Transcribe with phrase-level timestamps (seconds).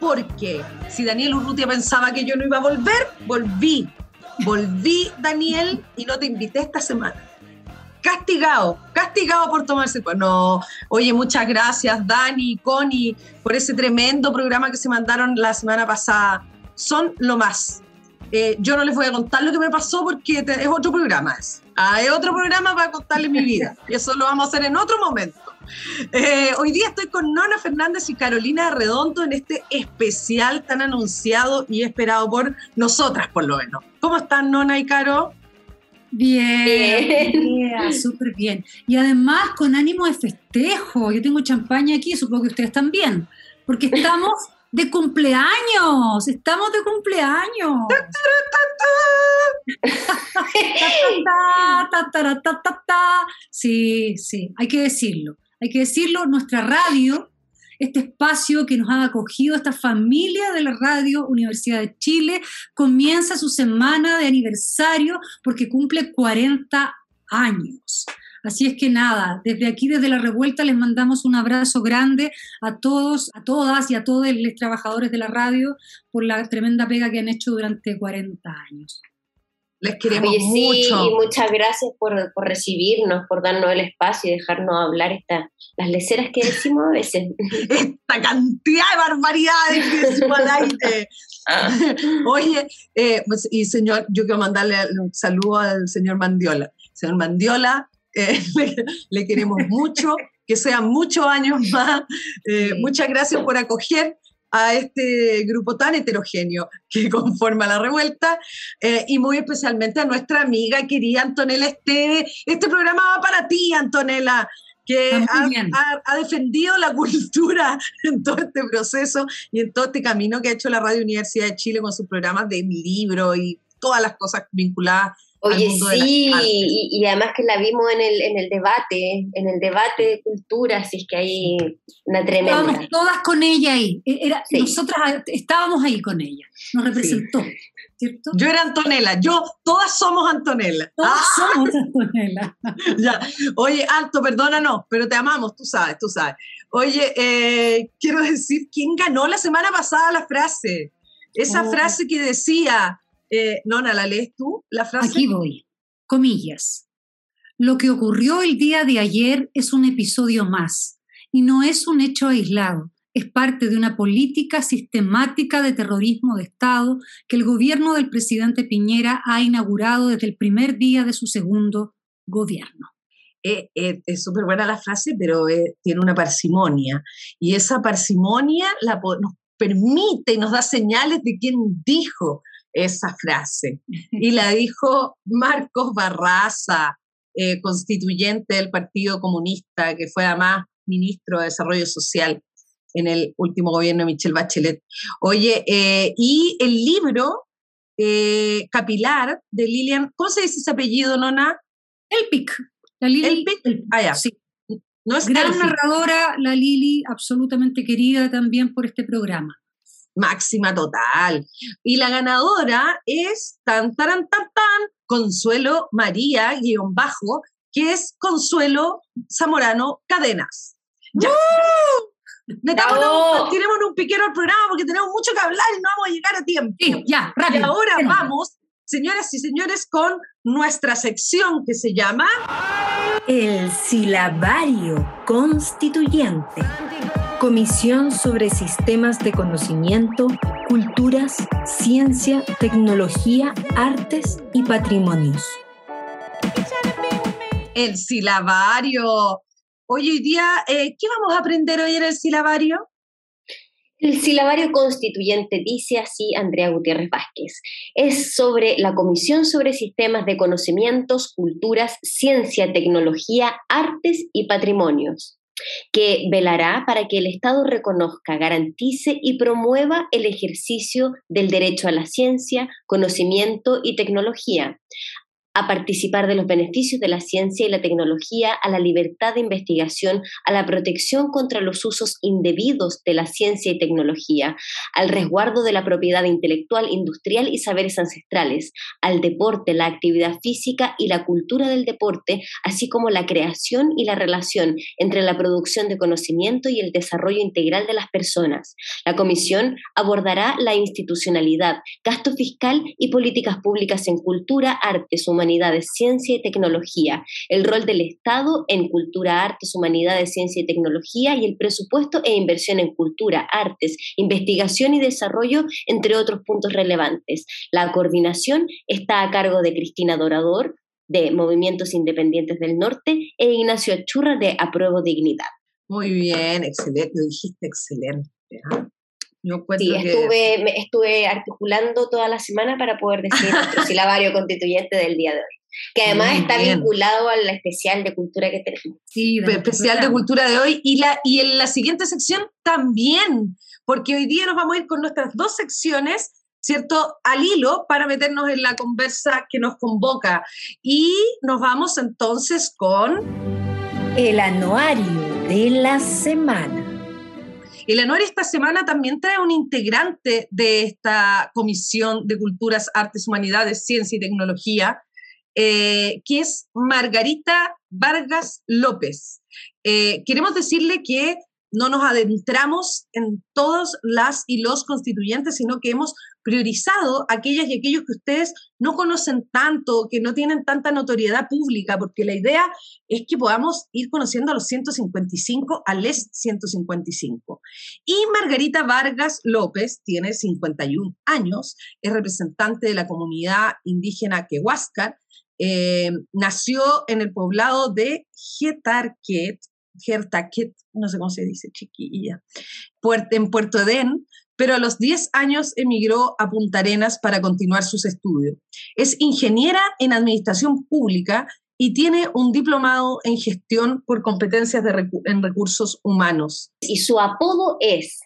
[0.00, 3.88] Porque si Daniel Urrutia pensaba que yo no iba a volver, volví.
[4.44, 7.14] Volví, Daniel, y no te invité esta semana.
[8.02, 10.02] Castigado, castigado por tomarse.
[10.02, 15.54] Pues no, oye, muchas gracias, Dani, Connie, por ese tremendo programa que se mandaron la
[15.54, 16.44] semana pasada.
[16.74, 17.82] Son lo más.
[18.32, 21.34] Eh, yo no les voy a contar lo que me pasó porque es otro programa.
[21.38, 23.74] Es, ah, es otro programa para contarles mi vida.
[23.88, 25.38] Y eso lo vamos a hacer en otro momento.
[26.12, 31.66] Eh, hoy día estoy con Nona Fernández y Carolina Redondo en este especial tan anunciado
[31.68, 33.82] y esperado por nosotras, por lo menos.
[34.00, 35.32] ¿Cómo están, Nona y Caro?
[36.10, 37.92] Bien, bien.
[37.92, 38.64] súper bien.
[38.86, 41.12] Y además con ánimo de festejo.
[41.12, 43.28] Yo tengo champaña aquí, supongo que ustedes también,
[43.66, 44.32] porque estamos
[44.72, 47.86] de cumpleaños, estamos de cumpleaños.
[53.50, 57.30] sí, sí, hay que decirlo hay que decirlo, nuestra radio,
[57.78, 62.40] este espacio que nos ha acogido, esta familia de la radio Universidad de Chile,
[62.74, 66.94] comienza su semana de aniversario porque cumple 40
[67.30, 68.06] años.
[68.46, 72.78] Así es que nada, desde aquí, desde la revuelta, les mandamos un abrazo grande a
[72.78, 75.76] todos, a todas y a todos los trabajadores de la radio
[76.12, 79.02] por la tremenda pega que han hecho durante 40 años.
[79.86, 81.04] Les queremos mucho.
[81.04, 86.28] y muchas gracias por, recibirnos, por darnos el espacio y dejarnos hablar esta, las leceras
[86.32, 87.28] que decimos a veces.
[87.70, 91.08] Esta cantidad de barbaridades que decimos al aire.
[92.26, 96.72] Oye, eh, pues, y señor, yo quiero mandarle un saludo al señor Mandiola.
[96.92, 98.40] Señor Mandiola, eh,
[99.10, 100.16] le, queremos mucho,
[100.46, 102.02] que sean muchos años más.
[102.46, 104.18] Eh, muchas gracias por acoger
[104.56, 108.38] a este grupo tan heterogéneo que conforma la revuelta
[108.80, 112.26] eh, y muy especialmente a nuestra amiga querida Antonella Esteve.
[112.46, 114.48] Este programa va para ti, Antonella
[114.86, 120.40] que ha, ha, defendido la cultura en todo este proceso y en todo este camino
[120.40, 124.00] que ha hecho la Radio Universidad de Chile con sus programas de libro y todas
[124.00, 126.32] las cosas vinculadas Oye, sí,
[126.90, 130.78] y, además que la vimos en el, en el debate, en el debate de cultura,
[130.78, 131.56] así es que hay
[132.04, 132.60] una tremenda.
[132.60, 137.42] Estábamos todas con ella ahí, e, era, nosotras estábamos ahí con ella, nos representó.
[137.98, 138.32] ¿Cierto?
[138.36, 140.92] Yo era Antonella, yo, todas somos Antonella.
[140.94, 141.24] Todas ¡Ah!
[141.34, 142.58] somos Antonella.
[142.98, 143.20] ya.
[143.56, 146.34] Oye, Alto, perdónanos, pero te amamos, tú sabes, tú sabes.
[146.70, 150.92] Oye, eh, quiero decir, ¿quién ganó la semana pasada la frase?
[151.32, 151.70] Esa oh.
[151.70, 153.00] frase que decía,
[153.30, 155.08] eh, Nona, ¿la lees tú, la frase?
[155.08, 155.66] Aquí voy.
[156.06, 156.88] Comillas.
[157.58, 161.00] Lo que ocurrió el día de ayer es un episodio más
[161.32, 162.92] y no es un hecho aislado.
[163.14, 168.64] Es parte de una política sistemática de terrorismo de Estado que el gobierno del presidente
[168.64, 171.94] Piñera ha inaugurado desde el primer día de su segundo
[172.26, 172.88] gobierno.
[173.42, 175.46] Eh, eh, es súper buena la frase, pero
[175.82, 177.02] tiene una parsimonia.
[177.40, 181.54] Y esa parsimonia la, nos permite y nos da señales de quién
[181.86, 182.42] dijo
[182.76, 183.80] esa frase.
[184.12, 186.98] Y la dijo Marcos Barraza,
[187.34, 192.42] eh, constituyente del Partido Comunista, que fue además ministro de Desarrollo Social
[192.94, 194.80] en el último gobierno de Michelle Bachelet.
[195.20, 197.44] Oye, eh, y el libro
[197.98, 201.58] eh, Capilar de Lilian, ¿cómo se dice ese apellido, Nona?
[202.08, 202.50] El PIC.
[203.00, 203.44] La Lili.
[203.64, 204.14] El Ah, ya.
[204.14, 204.30] Sí.
[205.04, 209.56] No es Gran narradora, la Lili, absolutamente querida también por este programa
[210.16, 211.46] máxima total.
[211.84, 219.02] Y la ganadora es tan, tan, tan, tan, Consuelo María, guion bajo, que es Consuelo
[219.32, 220.76] Zamorano Cadenas.
[221.14, 221.30] Ya.
[222.62, 226.10] Metámonos, tenemos un piquero al programa porque tenemos mucho que hablar y no vamos a
[226.10, 227.04] llegar a tiempo.
[227.06, 227.60] ya, rápido.
[227.60, 232.28] Y ahora vamos, señoras y señores, con nuestra sección que se llama
[233.26, 236.62] El silabario constituyente.
[237.38, 240.26] Comisión sobre Sistemas de Conocimiento,
[240.68, 241.36] Culturas,
[241.66, 245.44] Ciencia, Tecnología, Artes y Patrimonios.
[247.74, 249.04] El silabario.
[249.86, 252.88] Hoy, hoy día, eh, ¿qué vamos a aprender hoy en el silabario?
[253.98, 257.60] El silabario constituyente dice así Andrea Gutiérrez Vázquez.
[257.94, 265.35] Es sobre la Comisión sobre Sistemas de Conocimientos, Culturas, Ciencia, Tecnología, Artes y Patrimonios.
[265.92, 271.92] Que velará para que el Estado reconozca, garantice y promueva el ejercicio del derecho a
[271.92, 274.78] la ciencia, conocimiento y tecnología,
[275.56, 279.40] a participar de los beneficios de la ciencia y la tecnología, a la libertad de
[279.40, 284.54] investigación, a la protección contra los usos indebidos de la ciencia y tecnología,
[284.92, 290.94] al resguardo de la propiedad intelectual, industrial y saberes ancestrales, al deporte, la actividad física
[290.98, 295.88] y la cultura del deporte, así como la creación y la relación entre la producción
[295.88, 298.74] de conocimiento y el desarrollo integral de las personas.
[299.06, 305.86] La Comisión abordará la institucionalidad, gasto fiscal y políticas públicas en cultura, artes, humanidades, humanidades,
[305.92, 311.44] ciencia y tecnología, el rol del Estado en cultura, artes, humanidades, ciencia y tecnología y
[311.44, 317.46] el presupuesto e inversión en cultura, artes, investigación y desarrollo, entre otros puntos relevantes.
[317.70, 320.74] La coordinación está a cargo de Cristina Dorador,
[321.08, 325.44] de Movimientos Independientes del Norte, e Ignacio Achurra, de Apruebo Dignidad.
[325.88, 328.30] Muy bien, excelente, lo dijiste excelente.
[329.44, 329.76] ¿Ah?
[329.78, 335.16] sí, estuve, me, estuve articulando toda la semana para poder decir nuestro silabario constituyente del
[335.16, 335.44] día de hoy.
[335.94, 338.98] Que además está vinculado al especial de cultura que tenemos.
[339.04, 340.80] Sí, especial de cultura de hoy.
[340.82, 344.86] Y, la, y en la siguiente sección también, porque hoy día nos vamos a ir
[344.86, 346.32] con nuestras dos secciones
[346.66, 347.14] ¿cierto?
[347.22, 350.44] Al hilo para meternos en la conversa que nos convoca.
[350.82, 353.24] Y nos vamos entonces con...
[354.16, 356.85] El anuario de la semana.
[357.86, 363.84] El anuario esta semana también trae un integrante de esta Comisión de Culturas, Artes, Humanidades,
[363.84, 364.98] Ciencia y Tecnología,
[365.54, 369.40] eh, que es Margarita Vargas López.
[369.84, 371.36] Eh, queremos decirle que
[371.70, 376.14] no nos adentramos en todas las y los constituyentes, sino que hemos
[376.46, 381.98] priorizado aquellas y aquellos que ustedes no conocen tanto, que no tienen tanta notoriedad pública,
[381.98, 382.64] porque la idea
[383.08, 387.60] es que podamos ir conociendo a los 155, a les 155.
[388.04, 395.16] Y Margarita Vargas López tiene 51 años, es representante de la comunidad indígena Quehuáscar,
[395.58, 398.28] eh, nació en el poblado de
[398.60, 399.58] Getarquet,
[399.98, 402.40] Gertaquet, no sé cómo se dice, chiquilla,
[403.32, 408.04] en Puerto Edén, pero a los 10 años emigró a Punta Arenas para continuar sus
[408.04, 408.56] estudios.
[408.96, 411.46] Es ingeniera en administración pública
[411.78, 416.72] y tiene un diplomado en gestión por competencias de en recursos humanos.
[416.80, 418.20] Y su apodo es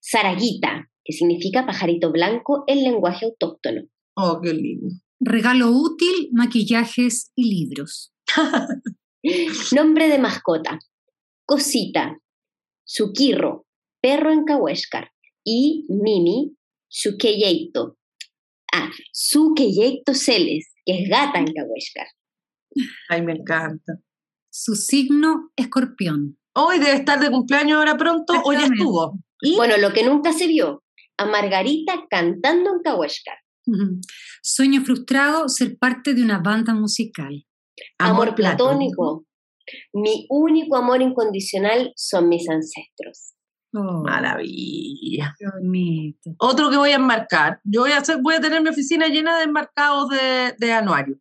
[0.00, 3.82] Saraguita, que significa pajarito blanco en lenguaje autóctono.
[4.14, 4.88] Oh, qué lindo.
[5.20, 8.12] Regalo útil, maquillajes y libros.
[9.74, 10.78] Nombre de mascota.
[11.46, 12.18] Cosita,
[12.84, 13.64] Suquirro,
[14.00, 15.12] perro en Cahuéscar
[15.44, 16.56] y Mimi
[16.88, 17.96] Sukeyeito.
[18.72, 22.06] Ah, Sukeyeito Celes, que es gata en Cahuéscar.
[23.08, 23.98] Ay, me encanta.
[24.50, 26.38] Su signo, escorpión.
[26.54, 29.18] Hoy debe estar de cumpleaños ahora pronto, hoy ya estuvo.
[29.56, 30.84] Bueno, lo que nunca se vio,
[31.16, 33.38] a Margarita cantando en Cahuéscar.
[34.42, 37.46] Sueño frustrado, ser parte de una banda musical.
[37.98, 39.24] Amor, platónico.
[39.92, 43.31] Mi único amor incondicional son mis ancestros.
[43.74, 45.34] Oh, Maravilla.
[46.38, 47.60] Otro que voy a enmarcar.
[47.64, 51.18] Yo voy a, hacer, voy a tener mi oficina llena de enmarcados de, de anuario.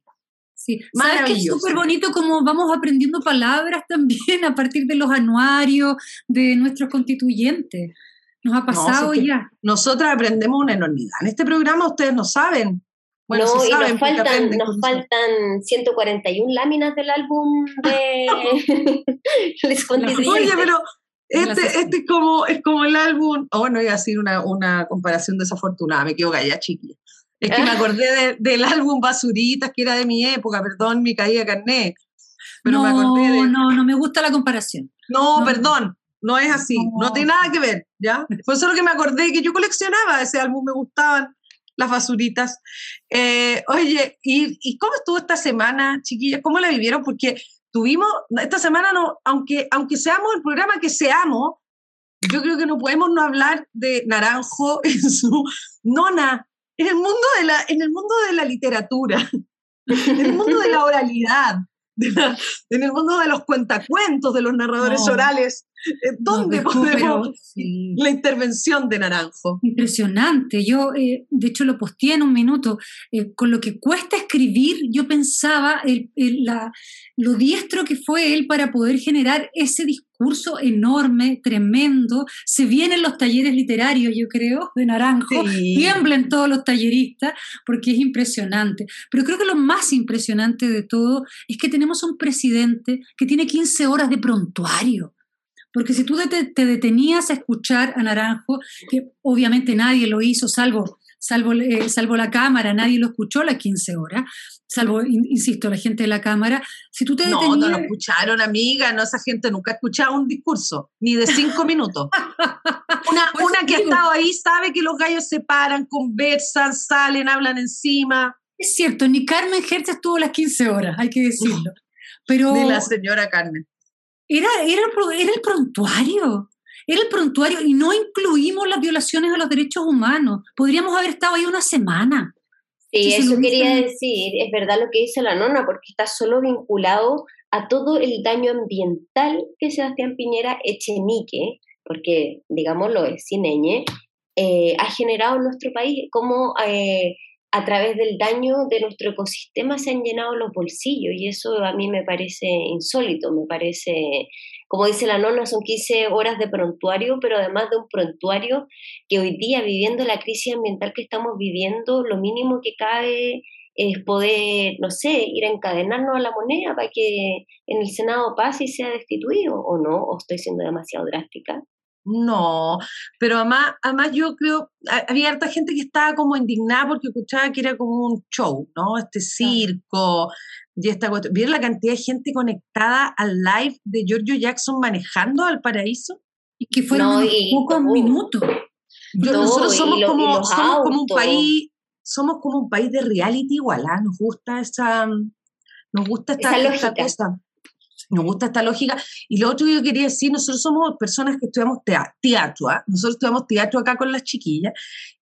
[0.53, 5.09] Sí, sabes que es súper bonito como vamos aprendiendo palabras también a partir de los
[5.09, 5.95] anuarios
[6.27, 7.94] de nuestros constituyentes.
[8.44, 9.50] Nos ha pasado ya.
[9.62, 11.13] Nosotras aprendemos una enormidad.
[11.22, 12.84] En este programa ustedes no saben.
[13.27, 18.27] Bueno, no, y nos faltan, nos faltan 141 láminas del álbum de
[19.63, 20.81] Les Oye, pero
[21.32, 24.86] este, este es, como, es como el álbum, oh, no iba a decir una, una
[24.88, 26.96] comparación desafortunada, me quedo callada, chiquilla.
[27.40, 31.46] Es que me acordé del álbum Basuritas, que era de mi época, perdón, mi caída.
[31.46, 31.96] Pero
[32.64, 33.48] no, me acordé de...
[33.48, 34.92] no, no me gusta la comparación.
[35.10, 37.12] No, perdón, no es así, no.
[37.12, 38.26] tiene nada que ver, ¿ya?
[38.46, 41.36] Fue solo que me acordé que yo coleccionaba ese álbum, me gustaban
[41.76, 42.60] las basuritas.
[43.10, 46.42] Eh, oye, ¿y, ¿y, cómo estuvo esta semana, chiquillas?
[46.44, 47.04] ¿Cómo la vivieron?
[47.04, 48.10] Porque tuvimos,
[48.42, 51.56] esta semana, no, aunque, aunque seamos el programa que seamos,
[52.32, 55.44] yo creo que no podemos no hablar de Naranjo en su
[55.84, 56.48] nona,
[56.78, 59.30] en el mundo de la, en el mundo de la literatura,
[59.88, 61.56] en el mundo de la oralidad,
[61.98, 65.67] en el mundo de los cuentacuentos, de los narradores orales,
[66.19, 69.60] ¿dónde podemos la intervención de Naranjo?
[69.62, 70.63] Impresionante.
[70.63, 72.77] Yo, eh, de hecho, lo posteé en un minuto.
[73.12, 75.81] Eh, con lo que cuesta escribir, yo pensaba
[77.17, 80.11] lo diestro que fue él para poder generar ese discurso
[80.62, 82.25] enorme, tremendo.
[82.46, 85.44] Se vienen los talleres literarios, yo creo, de Naranjo.
[85.44, 87.34] Tiemblen todos los talleristas
[87.66, 88.86] porque es impresionante.
[89.10, 93.48] Pero creo que lo más impresionante de todo es que tenemos un presidente que tiene
[93.48, 95.13] 15 horas de prontuario
[95.74, 98.60] Porque si tú te, te, detenías a escuchar a Naranjo,
[98.90, 103.58] que obviamente nadie lo hizo, salvo, salvo, eh, salvo la cámara, nadie lo escuchó las
[103.58, 104.24] 15 horas,
[104.68, 107.58] salvo, insisto, la gente de la cámara, si tú te No, detenías...
[107.60, 111.63] no lo escucharon, amiga, no, esa gente nunca ha escuchado un discurso, ni de cinco
[111.66, 112.10] minutos.
[113.12, 117.58] Una, una que ha estado ahí sabe que los gallos se paran, conversan, salen, hablan
[117.58, 118.36] encima.
[118.58, 121.72] Es cierto, ni Carmen Hertz estuvo las 15 horas, hay que decirlo.
[122.28, 123.68] Pero Ni la señora Carmen.
[124.28, 124.82] era, era,
[125.18, 126.50] era el prontuario,
[126.88, 130.42] era el prontuario y no incluimos las violaciones a los derechos humanos.
[130.56, 132.34] Podríamos haber estado ahí una semana.
[132.92, 137.26] Sí, eso quería decir, es verdad lo que dice la nona, porque está solo vinculado
[137.52, 143.86] a todo el daño ambiental que Sebastián Piñera Echenique, porque digámoslo es cineñe,
[144.36, 147.16] eh, ha generado en nuestro país, como eh,
[147.52, 151.74] a través del daño de nuestro ecosistema se han llenado los bolsillos, y eso a
[151.74, 153.94] mí me parece insólito, me parece,
[154.72, 158.68] como dice la nona, son 15 horas de prontuario, pero además de un prontuario
[159.10, 163.42] que hoy día, viviendo la crisis ambiental que estamos viviendo, lo mínimo que cabe
[163.75, 168.34] es poder, no sé, ir a encadenarnos a la moneda para que en el Senado
[168.38, 171.62] pase y sea destituido, o no, o estoy siendo demasiado drástica.
[172.06, 172.78] No,
[173.20, 177.51] pero además, además yo creo, ha- había harta gente que estaba como indignada porque escuchaba
[177.51, 178.98] que era como un show, ¿no?
[178.98, 180.30] Este circo
[180.75, 181.12] y esta.
[181.32, 186.22] ¿Vieron la cantidad de gente conectada al live de Giorgio Jackson manejando al paraíso?
[186.60, 187.92] Y que fueron No, unos y- pocos no.
[187.92, 188.42] minutos.
[189.13, 191.70] Yo- No, nosotros somos, lo- como, somos como un país,
[192.04, 194.00] somos como un país de reality igual, ¿ah?
[194.04, 196.94] Nos gusta esa, nos gusta esta, esta lógica.
[197.04, 197.40] cosa.
[198.10, 198.98] Nos gusta esta lógica.
[199.30, 202.84] Y lo otro que yo quería decir, nosotros somos personas que estudiamos tea- teatro, ¿ah?
[202.88, 204.74] Nosotros estudiamos teatro acá con las chiquillas.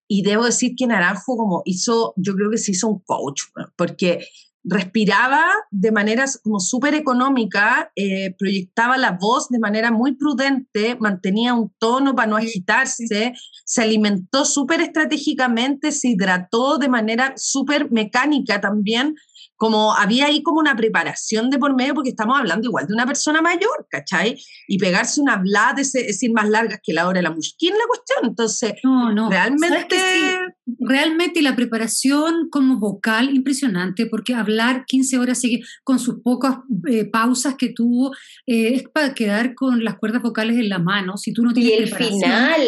[0.07, 3.41] Y debo decir que Naranjo como hizo, yo creo que se hizo un coach,
[3.75, 4.25] porque
[4.63, 11.53] respiraba de manera como súper económica, eh, proyectaba la voz de manera muy prudente, mantenía
[11.53, 13.33] un tono para no agitarse,
[13.65, 19.15] se alimentó súper estratégicamente, se hidrató de manera súper mecánica también,
[19.59, 23.05] como había ahí como una preparación de por medio, porque estamos hablando igual de una
[23.05, 24.41] persona mayor, ¿cachai?
[24.69, 27.85] Y pegarse una blada, es decir, más largas que la hora de la musquín, la
[27.85, 28.19] cuestión.
[28.23, 29.29] Entonces, No, no.
[29.29, 29.95] ¿Sabes realmente...
[29.97, 30.75] sí?
[30.79, 35.41] Realmente y la preparación como vocal impresionante, porque hablar 15 horas
[35.83, 38.13] con sus pocas eh, pausas que tuvo
[38.45, 41.17] eh, es para quedar con las cuerdas vocales en la mano.
[41.17, 42.21] Si tú no Y tienes el preparación.
[42.21, 42.61] final,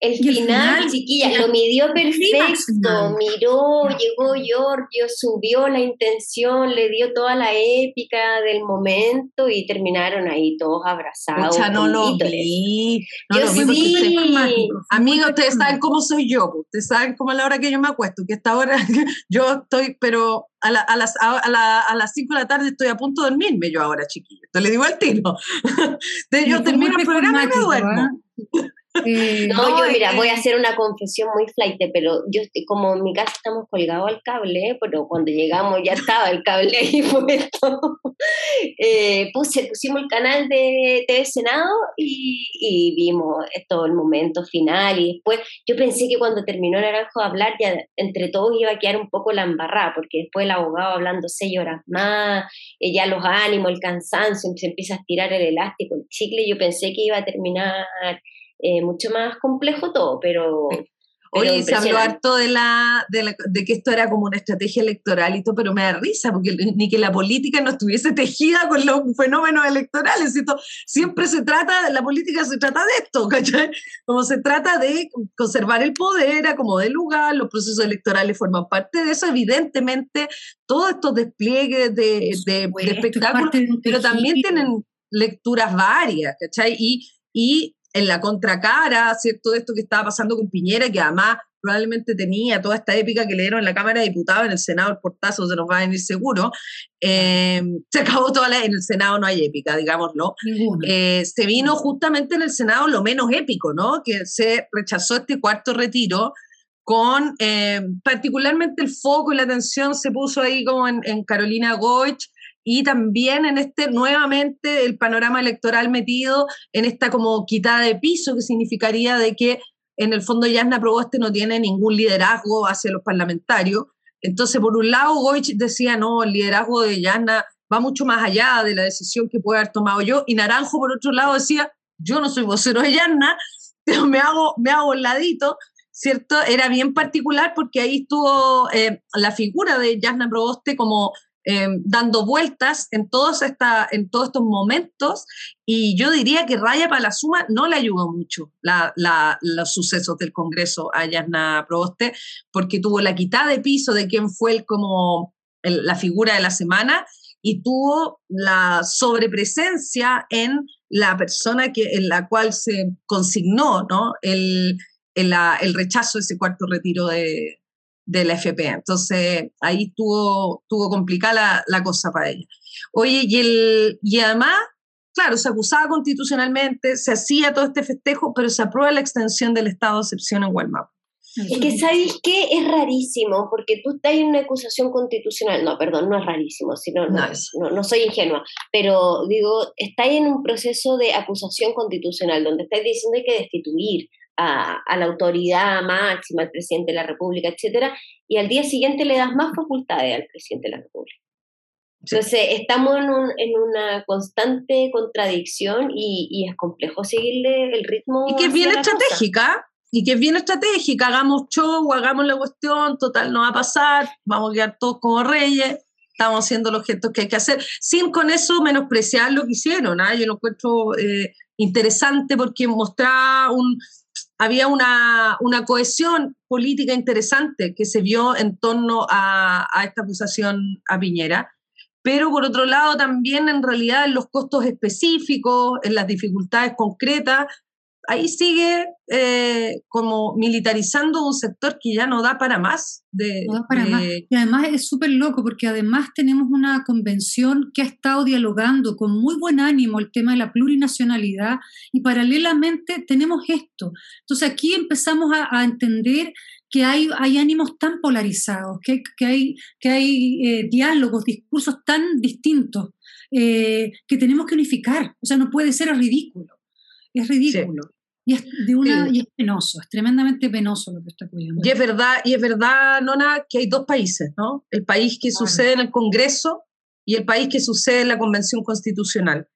[0.00, 7.12] el final, final, chiquilla, lo midió perfecto, miró, llegó Giorgio, subió la intención, le dio
[7.12, 11.54] toda la épica del momento y terminaron ahí todos abrazados.
[11.56, 13.06] Pucha, no lo vi.
[13.28, 14.16] No Yo lo vi sí.
[14.16, 17.78] usted- Amiga, ustedes saben cómo soy yo, ustedes saben cómo a la hora que yo
[17.78, 18.76] me acuesto, que esta hora
[19.28, 22.68] yo estoy, pero a, la- a las, a, la- a las 5 de la tarde
[22.68, 24.40] estoy a punto de dormirme yo ahora, chiquillo.
[24.52, 25.36] Te le digo al tiro.
[26.46, 27.90] Yo termino el programa y me duermo.
[28.00, 28.10] ¿ah?
[28.54, 33.04] Eh, No, yo mira, voy a hacer una confesión muy flight, pero yo como en
[33.04, 37.80] mi casa estamos colgados al cable, pero cuando llegamos ya estaba el cable ahí puesto.
[38.78, 44.98] Eh, puse, pusimos el canal de TV Senado y, y vimos todo el momento final
[44.98, 48.78] y después yo pensé que cuando terminó Naranjo de hablar ya entre todos iba a
[48.78, 52.44] quedar un poco la embarrada, porque después el abogado hablando seis horas más,
[52.80, 56.58] eh, ya los ánimos, el cansancio, se empieza a estirar el elástico, el chicle, yo
[56.58, 57.86] pensé que iba a terminar
[58.62, 60.68] eh, mucho más complejo todo, pero...
[61.32, 64.82] Oye, se habló harto de, la, de, la- de que esto era como una estrategia
[64.82, 68.68] electoral y todo, pero me da risa, porque ni que la política no estuviese tejida
[68.68, 70.34] con los fenómenos electorales.
[70.34, 73.70] Esto, siempre se trata, la política se trata de esto, ¿cachai?
[74.04, 79.12] Como se trata de conservar el poder, acomodar lugar, los procesos electorales forman parte de
[79.12, 80.28] eso, evidentemente,
[80.66, 83.50] todos estos despliegues de, de, de espectáculos
[83.84, 86.74] pero también tienen lecturas varias, ¿cachai?
[86.76, 89.50] Y, y en la contracara, ¿cierto?
[89.50, 93.34] De esto que estaba pasando con Piñera, que además probablemente tenía toda esta épica que
[93.34, 95.78] le dieron en la Cámara de Diputados, en el Senado el portazo se nos va
[95.78, 96.50] a venir seguro,
[97.00, 100.34] eh, se acabó toda la, en el Senado no hay épica, digámoslo,
[100.86, 104.02] eh, se vino justamente en el Senado lo menos épico, ¿no?
[104.04, 106.32] Que se rechazó este cuarto retiro
[106.82, 111.74] con eh, particularmente el foco y la atención se puso ahí como en, en Carolina
[111.74, 112.30] Goich
[112.64, 118.34] y también en este nuevamente el panorama electoral metido en esta como quitada de piso
[118.34, 119.60] que significaría de que
[119.96, 123.84] en el fondo Yasna Proboste no tiene ningún liderazgo hacia los parlamentarios.
[124.22, 128.62] Entonces, por un lado, Goich decía, no, el liderazgo de Yasna va mucho más allá
[128.64, 130.24] de la decisión que puede haber tomado yo.
[130.26, 133.36] Y Naranjo, por otro lado, decía, yo no soy vocero de Yasna,
[133.84, 135.58] pero me hago, me hago un ladito,
[135.90, 136.36] ¿cierto?
[136.48, 141.12] Era bien particular porque ahí estuvo eh, la figura de Yasna Proboste como
[141.44, 145.24] em, dando vueltas en todos, esta, en todos estos momentos
[145.64, 151.06] y yo diría que Raya Palazuma no le ayudó mucho los sucesos del Congreso a
[151.06, 152.12] Yasna Proboste
[152.52, 156.50] porque tuvo la quitada de piso de quién fue el, como la figura de la
[156.50, 157.06] semana
[157.42, 164.12] y tuvo la sobrepresencia en la persona que, en la cual se consignó ¿no?
[164.22, 164.76] el,
[165.14, 167.59] el, rechazo de ese cuarto retiro de,
[168.10, 168.66] de, la FP.
[168.66, 172.44] Entonces ahí tuvo, tuvo complicada la, cosa para ella.
[172.92, 174.56] Oye, y, el, y además,
[175.14, 179.66] claro, se acusaba constitucionalmente, se hacía todo este festejo, pero se aprueba la extensión del
[179.66, 180.90] estado de excepción en Guaymapa.
[181.36, 182.48] Es que, ¿sabéis qué?
[182.50, 185.64] Es rarísimo, porque tú estás en una acusación constitucional.
[185.64, 187.28] No, perdón, no es rarísimo, sino, no,
[187.60, 192.82] no, no, soy ingenua, pero digo, estáis en un proceso de acusación constitucional donde estáis
[192.82, 194.08] diciendo que hay que destituir
[194.40, 197.94] a, a, la autoridad máxima, al presidente de la República, etcétera,
[198.26, 201.18] y al día siguiente le das más facultades al presidente de la República.
[202.02, 208.26] Entonces, estamos en, un, en, una constante contradicción y, y, es complejo seguirle el ritmo.
[208.26, 212.96] Y que es bien estratégica, y que es bien estratégica, hagamos show, hagamos la cuestión,
[212.96, 215.78] total, no va a pasar, vamos a quedar todos como reyes,
[216.12, 220.00] estamos haciendo los gestos que hay que hacer, sin con eso menospreciar lo que hicieron.
[220.00, 220.14] ¿ah?
[220.14, 223.78] Yo lo encuentro eh, interesante porque mostraba un,
[224.40, 230.82] había una, una, cohesión política interesante que se vio en torno a, a esta acusación
[230.88, 231.50] a Piñera.
[232.02, 237.48] Pero por otro lado también en realidad en los costos específicos, en las dificultades concretas,
[238.08, 243.04] ahí sigue eh, como militarizando un sector que ya no da para más.
[243.12, 244.02] De, no da para más.
[244.02, 249.20] Y además es súper loco porque además tenemos una convención que ha estado dialogando con
[249.20, 251.58] muy buen ánimo el tema de la plurinacionalidad
[251.92, 253.92] y paralelamente tenemos esto.
[254.20, 256.32] Entonces aquí empezamos a, entender
[256.70, 262.20] que hay, hay ánimos tan polarizados, que, que hay, que hay eh, diálogos, discursos tan
[262.20, 262.90] distintos
[263.30, 265.16] eh, que tenemos que unificar.
[265.20, 266.59] O sea, no puede ser ridículo.
[267.14, 267.82] Es ridículo.
[268.24, 271.60] Y es, de una, y es penoso, es tremendamente penoso lo que está ocurriendo.
[271.64, 274.66] Y es verdad, y es verdad, Nona, que hay dos países, ¿no?
[274.70, 276.62] El país que sucede en el Congreso
[277.04, 279.48] y el país que sucede en la Convención Constitucional.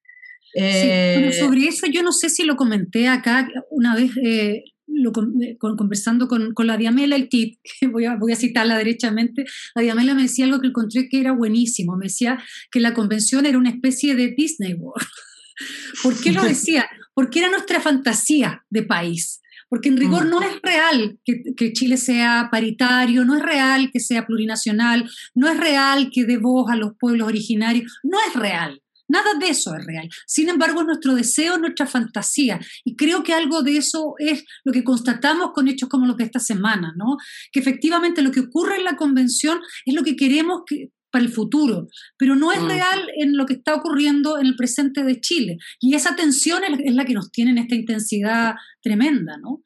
[0.57, 5.11] Eh, sobre eso yo no sé si lo comenté acá una vez eh, lo,
[5.43, 7.59] eh, conversando con, con, la Diamela, el tip,
[7.93, 11.33] voy a, voy a citarla derechamente, la Diamela me decía algo que encontré que era
[11.33, 15.07] buenísimo, me decía que la convención era una especie de Disney World.
[16.03, 16.89] ¿Por qué lo decía?
[17.15, 19.41] Porque era nuestra fantasía de país.
[19.69, 20.31] Porque en rigor mm.
[20.31, 25.57] no es real que, Chile sea paritario, no es real que sea plurinacional, no es
[25.57, 28.81] real que dé voz a los pueblos originarios, no es real.
[29.07, 30.09] Nada de eso es real.
[30.27, 32.59] Sin embargo, es nuestro deseo, nuestra fantasía.
[32.85, 36.25] Y creo que algo de eso es lo que constatamos con hechos como los de
[36.25, 37.19] esta semana, ¿no?
[37.53, 41.31] Que efectivamente lo que ocurre en la convención es lo que queremos que, para el
[41.31, 41.87] futuro,
[42.19, 42.67] pero no es mm.
[42.67, 45.59] real en lo que está ocurriendo en el presente de Chile.
[45.79, 49.63] Y esa tensión es, la que nos tiene en esta intensidad tremenda, ¿no?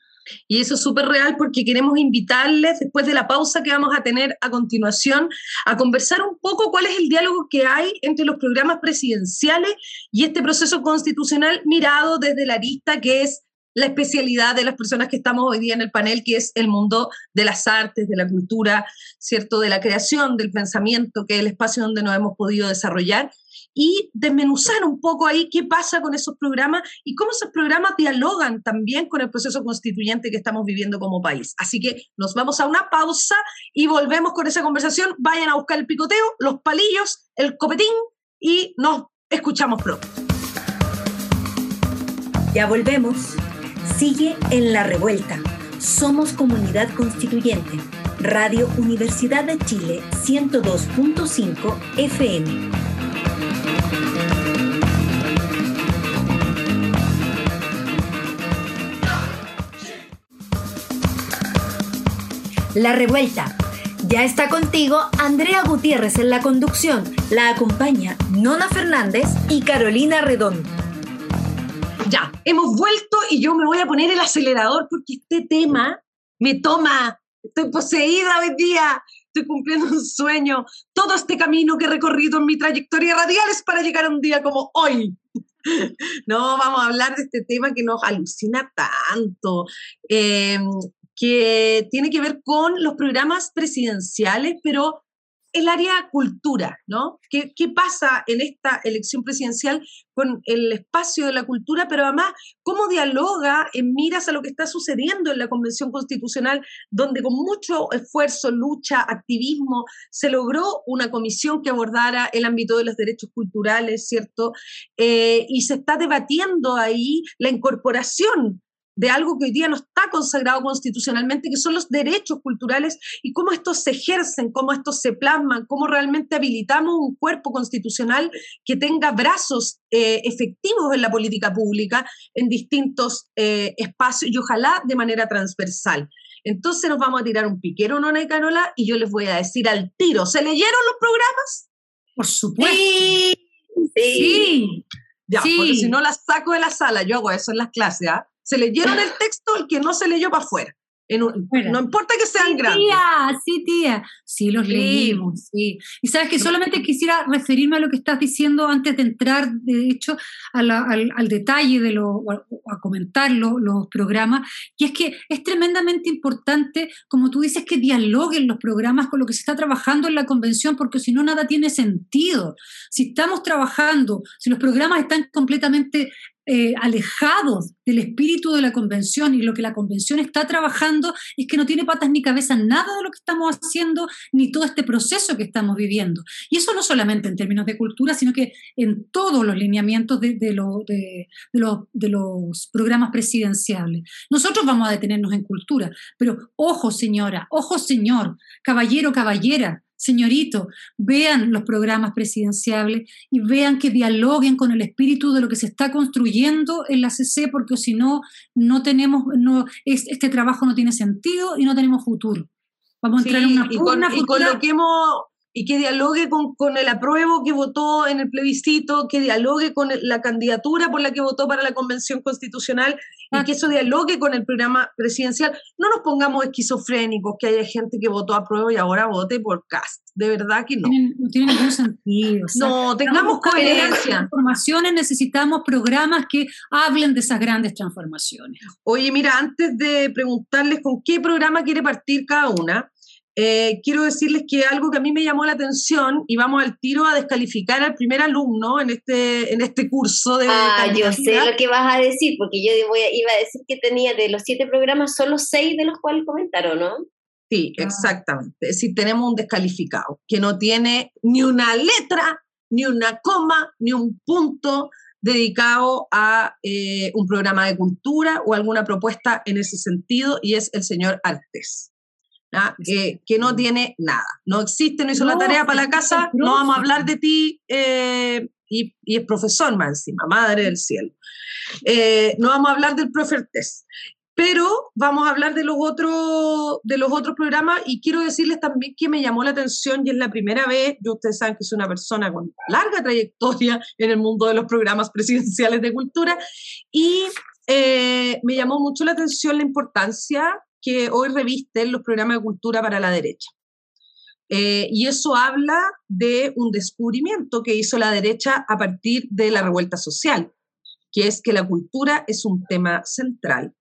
[0.47, 4.03] Y eso es súper real porque queremos invitarles, después de la pausa que vamos a
[4.03, 5.31] tener a continuación,
[5.65, 9.73] a conversar un poco cuál es el diálogo que hay entre los programas presidenciales
[10.13, 13.48] y este proceso constitucional mirado desde la arista que es
[13.79, 16.67] la especialidad de las personas que estamos hoy día en el panel, que es el
[16.67, 18.85] mundo de las artes, de la cultura,
[19.19, 19.61] ¿cierto?
[19.61, 23.31] De la creación, del pensamiento, que es el espacio donde nos hemos podido desarrollar,
[23.75, 28.61] y desmenuzar un poco ahí qué pasa con esos programas y cómo esos programas dialogan
[28.61, 31.55] también con el proceso constituyente que estamos viviendo como país.
[31.59, 33.37] Así que nos vamos a una pausa
[33.73, 35.15] y volvemos con esa conversación.
[35.19, 37.95] Vayan a buscar el picoteo, los palillos, el copetín
[38.41, 40.09] y nos escuchamos pronto.
[42.53, 43.37] Ya volvemos.
[43.99, 45.41] Sigue en la revuelta.
[45.81, 47.81] Somos comunidad constituyente.
[48.21, 52.71] Radio Universidad de Chile 102.5 FM.
[62.77, 63.57] La revuelta.
[64.07, 67.03] Ya está contigo Andrea Gutiérrez en la conducción.
[67.31, 70.88] La acompaña Nona Fernández y Carolina Redondo
[72.09, 76.01] ya, hemos vuelto y yo me voy a poner el acelerador porque este tema
[76.39, 80.65] me toma, estoy poseída hoy día, estoy cumpliendo un sueño.
[80.93, 84.21] Todo este camino que he recorrido en mi trayectoria radial es para llegar a un
[84.21, 85.17] día como hoy.
[86.27, 89.67] No, vamos a hablar de este tema que nos alucina tanto,
[90.09, 90.65] em,
[91.15, 95.03] que tiene que ver con los programas presidenciales, pero
[95.53, 97.19] el área cultura, ¿no?
[97.31, 99.83] ¿Qué, ¿Qué, pasa en esta elección presidencial
[100.15, 102.33] con el espacio de la cultura, pero además
[102.63, 107.35] cómo dialoga en miras a lo que está sucediendo en la Convención Constitucional, donde con
[107.35, 113.31] mucho esfuerzo, lucha, activismo, se logró una comisión que abordara el ámbito de los derechos
[113.33, 114.53] culturales, ¿cierto?
[114.97, 118.61] Eh, y se está debatiendo ahí la incorporación
[118.99, 123.33] de algo que hoy día no está consagrado constitucionalmente, que son los derechos culturales y
[123.33, 128.29] cómo estos se ejercen, cómo estos se plasman, cómo realmente habilitamos un cuerpo constitucional
[128.65, 134.83] que tenga brazos eh, efectivos en la política pública en distintos eh, espacios y ojalá
[134.85, 136.09] de manera transversal.
[136.43, 138.73] Entonces nos vamos a tirar un piquero, ¿no, Canola?
[138.75, 141.71] Y yo les voy a decir al tiro, ¿se leyeron los programas?
[142.17, 142.77] Por supuesto.
[142.77, 143.35] Sí.
[143.95, 144.85] Sí.
[145.29, 145.55] Ya, Sí.
[145.57, 148.29] porque si no las saco de la sala, yo hago eso en las clases, ¿ah?
[148.49, 150.75] Se leyeron el texto, el que no se leyó para afuera.
[151.11, 151.71] En un- Fuera.
[151.71, 152.85] no importa que sean Sí, grandes.
[152.87, 154.03] tía, sí, tía.
[154.27, 154.73] Sí, los Sí.
[154.75, 155.79] leímos, sí.
[156.03, 159.89] Y sabes que solamente quisiera referirme a lo que estás diciendo antes de entrar, de
[159.89, 160.19] hecho,
[160.53, 164.85] a la- al, al detalle de lo, o a, a comentar lo- los programas, y
[164.85, 169.33] es que es tremendamente importante, como tú dices, que dialoguen los programas con lo que
[169.33, 172.55] se está trabajando en la convención, porque si no, nada tiene sentido.
[172.91, 176.13] Si estamos trabajando, si los programas están completamente
[176.51, 181.47] eh, alejados del espíritu de la convención y lo que la convención está trabajando es
[181.47, 184.83] que no tiene patas ni cabeza nada de lo que estamos haciendo ni todo este
[184.83, 186.23] proceso que estamos viviendo.
[186.51, 190.35] Y eso no solamente en términos de cultura, sino que en todos los lineamientos de,
[190.35, 194.03] de lo- de- los- los programas presidenciales.
[194.31, 201.51] Nosotros vamos a detenernos en cultura, pero ojo señora, ojo señor, caballero, caballera, señorito, vean
[201.53, 205.91] los programas presidenciales y vean que dialoguen con el espíritu de lo que se está
[205.93, 208.23] construyendo en la CC, porque si no,
[208.55, 212.49] no tenemos, no, es- este trabajo no tiene sentido y no tenemos futuro.
[213.03, 213.85] Vamos a entrar en una y, con,
[214.17, 214.89] y futura- lo que hemos
[215.61, 219.89] y que dialogue con, con el apruebo que votó en el plebiscito, que dialogue con
[220.03, 222.97] la candidatura por la que votó para la convención constitucional
[223.33, 225.53] y que eso dialogue con el programa presidencial.
[225.77, 230.07] No nos pongamos esquizofrénicos, que haya gente que votó apruebo y ahora vote por cast.
[230.15, 230.89] De verdad que no.
[230.89, 232.45] tienen- no tiene ningún sentido.
[232.45, 234.17] o sea, No, tengamos coherencia.
[234.19, 238.61] transformaciones, necesitamos programas que hablen de esas grandes transformaciones.
[238.85, 242.91] Oye, mira, antes de preguntarles con qué programa quiere partir cada una,
[243.41, 246.77] eh, quiero decirles que algo que a mí me llamó la atención y vamos al
[246.81, 251.37] tiro a descalificar al primer alumno en este, en este curso de Ah, yo sé
[251.49, 254.29] lo que vas a decir, porque yo voy a- iba a decir que tenía de
[254.29, 256.91] los siete programas, solo seis de los cuales comentaron, ¿no?
[257.51, 257.85] Sí, Ah.
[257.85, 258.57] exactamente.
[258.61, 263.93] Es decir, tenemos un descalificado que no tiene ni una letra, ni una coma, ni
[263.93, 264.91] un punto
[265.23, 270.71] dedicado a eh, un programa de cultura o alguna propuesta en ese sentido, y es
[270.73, 271.93] el señor Artés.
[272.53, 272.77] ¿Ah?
[272.83, 276.53] Que, que no tiene nada, no existe, no hizo la tarea para la casa, no
[276.53, 281.13] vamos a hablar de ti, eh, y, y es profesor más encima, madre del cielo.
[281.85, 283.87] Eh, no vamos a hablar del profe Artés,
[284.35, 288.95] pero vamos a hablar de los otros de los otros programas y quiero decirles también
[288.97, 291.77] que me llamó la atención y es la primera vez, yo ustedes saben que soy
[291.77, 296.39] una persona con larga trayectoria en el mundo de los programas presidenciales de cultura
[296.91, 297.25] y
[297.67, 302.83] eh, me llamó mucho la atención la importancia que hoy revisten los programas de cultura
[302.83, 303.51] para la derecha.
[304.49, 309.63] Eh, y eso habla de un descubrimiento que hizo la derecha a partir de la
[309.63, 310.53] revuelta social,
[311.13, 313.75] que es que la cultura es un tema central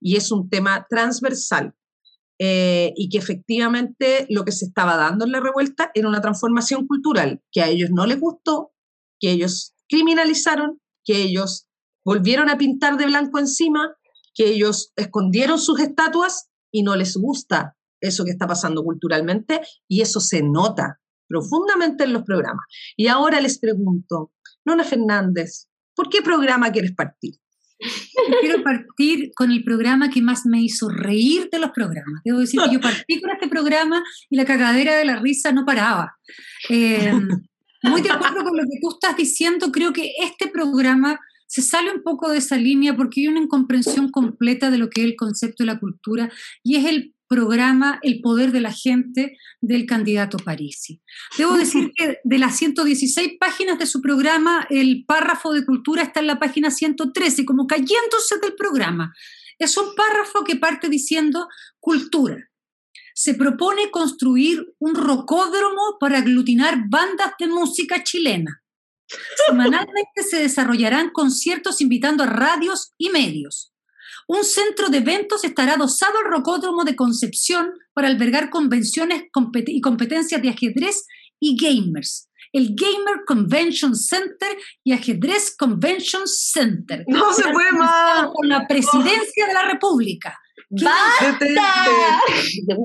[0.00, 1.74] y es un tema transversal.
[2.40, 6.86] eh, y que efectivamente lo que se estaba dando en la revuelta era una transformación
[6.86, 8.72] cultural que a ellos no les gustó,
[9.18, 11.66] que ellos criminalizaron, que ellos
[12.04, 13.96] volvieron a pintar de blanco encima,
[14.38, 20.00] que ellos escondieron sus estatuas y no les gusta eso que está pasando culturalmente y
[20.00, 22.64] eso se nota profundamente en los programas.
[22.96, 24.32] Y ahora les pregunto,
[24.64, 27.34] Nona Fernández, ¿por qué programa quieres partir?
[28.40, 32.20] Quiero partir con el programa que más me hizo reír de los programas.
[32.24, 35.64] Debo decir que yo partí con este programa y la cagadera de la risa no
[35.64, 36.16] paraba.
[36.70, 37.12] Eh,
[37.82, 41.90] muy de acuerdo con lo que tú estás diciendo, creo que este programa se sale
[41.90, 45.16] un poco de esa línea porque hay una incomprensión completa de lo que es el
[45.16, 46.30] concepto de la cultura
[46.62, 51.00] y es el programa El poder de la gente del candidato Parisi.
[51.36, 56.20] Debo decir que de las 116 páginas de su programa, el párrafo de cultura está
[56.20, 59.14] en la página 113, como cayéndose del programa.
[59.58, 61.48] Es un párrafo que parte diciendo
[61.80, 62.36] cultura.
[63.14, 68.62] Se propone construir un rocódromo para aglutinar bandas de música chilena.
[69.46, 73.72] Semanalmente se desarrollarán conciertos invitando a radios y medios.
[74.26, 79.24] un centro de eventos estará adosado al Rocódromo de Concepción para albergar convenciones
[79.66, 81.06] y competencias de ajedrez
[81.40, 82.28] y gamers.
[82.52, 87.04] El Gamer Convention Center y Ajedrez Convention Center.
[87.06, 88.28] No se puede más.
[88.34, 90.38] Con la presidencia de la República.
[90.70, 91.38] ¡Basta!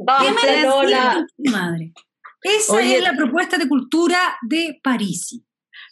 [0.05, 1.93] ¡Basta, madre!
[2.41, 5.41] Esa es la propuesta de cultura de París.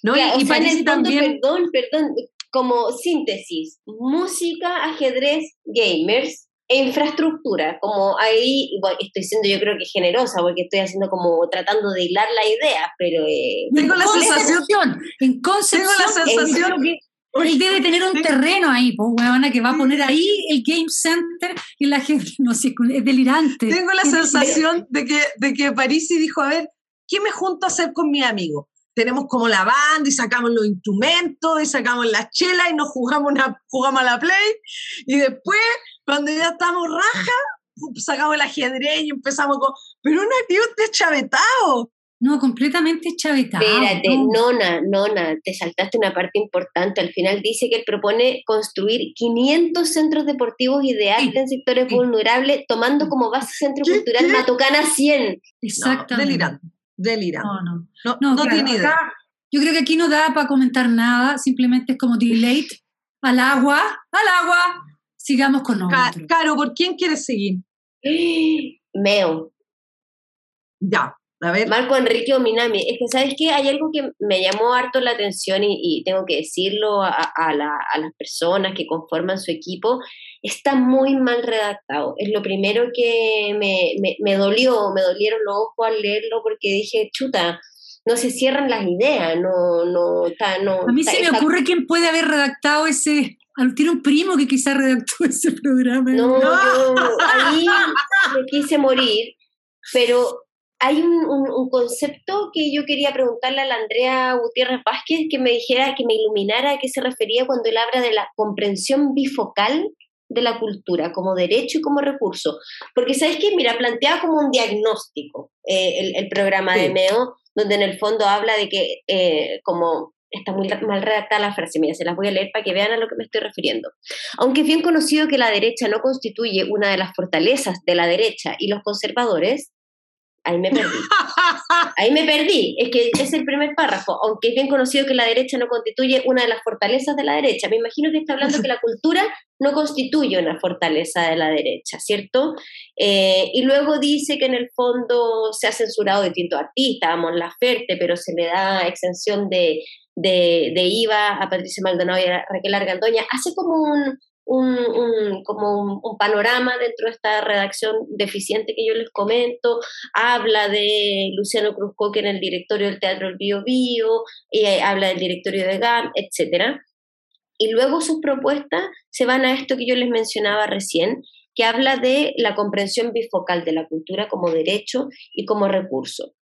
[0.03, 1.39] No, y, París también...
[1.41, 2.15] Perdón, perdón,
[2.51, 10.41] como síntesis, música, ajedrez, gamers e infraestructura, como ahí, estoy siendo yo creo que generosa,
[10.41, 13.25] porque estoy haciendo como tratando de hilar la idea, pero...
[13.27, 16.99] Eh, tengo la sensación, en Concepción, tengo la sensación que
[17.33, 20.89] él debe tener un terreno ahí, pues, huevona, que va a poner ahí el Game
[20.89, 23.69] Center y la gente, no sé, es delirante.
[23.69, 26.69] Tengo la sensación de que, de que Parisi dijo, a ver,
[27.07, 28.69] ¿qué me junto a hacer con mi amigo?
[28.93, 33.31] Tenemos como la banda y sacamos los instrumentos y sacamos las chelas y nos jugamos,
[33.31, 34.55] una, jugamos a la play
[35.05, 35.59] y después
[36.05, 37.31] cuando ya estamos raja
[37.95, 41.91] sacamos el ajedrez y empezamos con pero una tío te chavetado
[42.23, 43.63] no, completamente chavetado.
[43.65, 47.01] Espérate, nona, nona, te saltaste una parte importante.
[47.01, 53.09] Al final dice que él propone construir 500 centros deportivos ideales en sectores vulnerables, tomando
[53.09, 55.41] como base centro cultural Matucana 100.
[55.63, 56.27] Exactamente.
[56.27, 56.67] delirante
[57.01, 57.47] delirante.
[57.47, 58.17] No, no.
[58.21, 58.95] No, no, tiene idea.
[59.51, 62.81] yo creo que aquí no da para comentar nada, simplemente es como delete
[63.21, 63.79] al agua,
[64.11, 64.85] al agua,
[65.17, 66.25] sigamos con nosotros.
[66.27, 67.59] Caro, ¿por quién quieres seguir?
[68.93, 69.53] Meo.
[70.79, 71.67] Ya, a ver.
[71.67, 72.81] Marco Enrique Ominami.
[72.87, 73.49] Es que, ¿sabes qué?
[73.49, 78.13] Hay algo que me llamó harto la atención y, tengo que decirlo a, a, las
[78.17, 79.99] personas que conforman su equipo.
[80.43, 82.13] Está muy mal redactado.
[82.17, 87.09] Es lo primero que me, me, dolió, me dolieron los ojos al leerlo porque dije,
[87.11, 87.59] chuta,
[88.05, 90.81] no se cierran las ideas, no, no, está, no.
[90.81, 93.37] A mí se me ocurre quién puede haber redactado ese,
[93.75, 96.11] tiene un primo que quizá redactó ese programa.
[96.11, 97.65] No, no, ahí
[98.35, 99.35] me quise morir,
[99.93, 100.40] pero
[100.81, 105.93] hay un, concepto que yo quería preguntarle a la Andrea Gutiérrez Vázquez que me dijera,
[105.95, 109.89] que me iluminara a qué se refería cuando él habla de la comprensión bifocal
[110.27, 112.57] de la cultura como derecho y como recurso.
[112.95, 113.55] Porque, ¿sabes qué?
[113.55, 118.57] Mira, planteaba como un diagnóstico eh, el, programa de MEO, donde en el fondo habla
[118.57, 122.31] de que, eh, como está muy mal redactada la frase, mira, se las voy a
[122.31, 123.89] leer para que vean a lo que me estoy refiriendo.
[124.39, 128.07] Aunque es bien conocido que la derecha no constituye una de las fortalezas de la
[128.07, 129.71] derecha y los conservadores,
[130.43, 130.97] ahí me perdí.
[131.97, 132.75] Ahí me perdí.
[132.79, 134.17] Es que es el primer párrafo.
[134.23, 137.35] Aunque es bien conocido que la derecha no constituye una de las fortalezas de la
[137.35, 137.69] derecha.
[137.69, 139.23] Me imagino que está hablando que la cultura
[139.59, 142.55] no constituye una fortaleza de la derecha, ¿cierto?
[142.97, 147.37] Eh, y luego dice que en el fondo se ha censurado distintos artistas, a Mon
[147.37, 149.83] Laferte, pero se le da exención de,
[150.15, 153.23] de, de IVA a Patricia Maldonado y a Raquel Argandoña.
[153.31, 159.09] Hace como un, un, como un, panorama dentro de esta redacción deficiente que yo les
[159.11, 159.79] comento,
[160.13, 165.19] habla de Luciano Cruzco en el directorio del Teatro El Bio Bio, eh, habla del
[165.19, 166.79] directorio de GAM, etc.
[167.57, 171.23] Y luego sus propuestas se van a esto que yo les mencionaba recién,
[171.53, 176.33] que habla de la comprensión bifocal de la cultura como derecho y como recurso.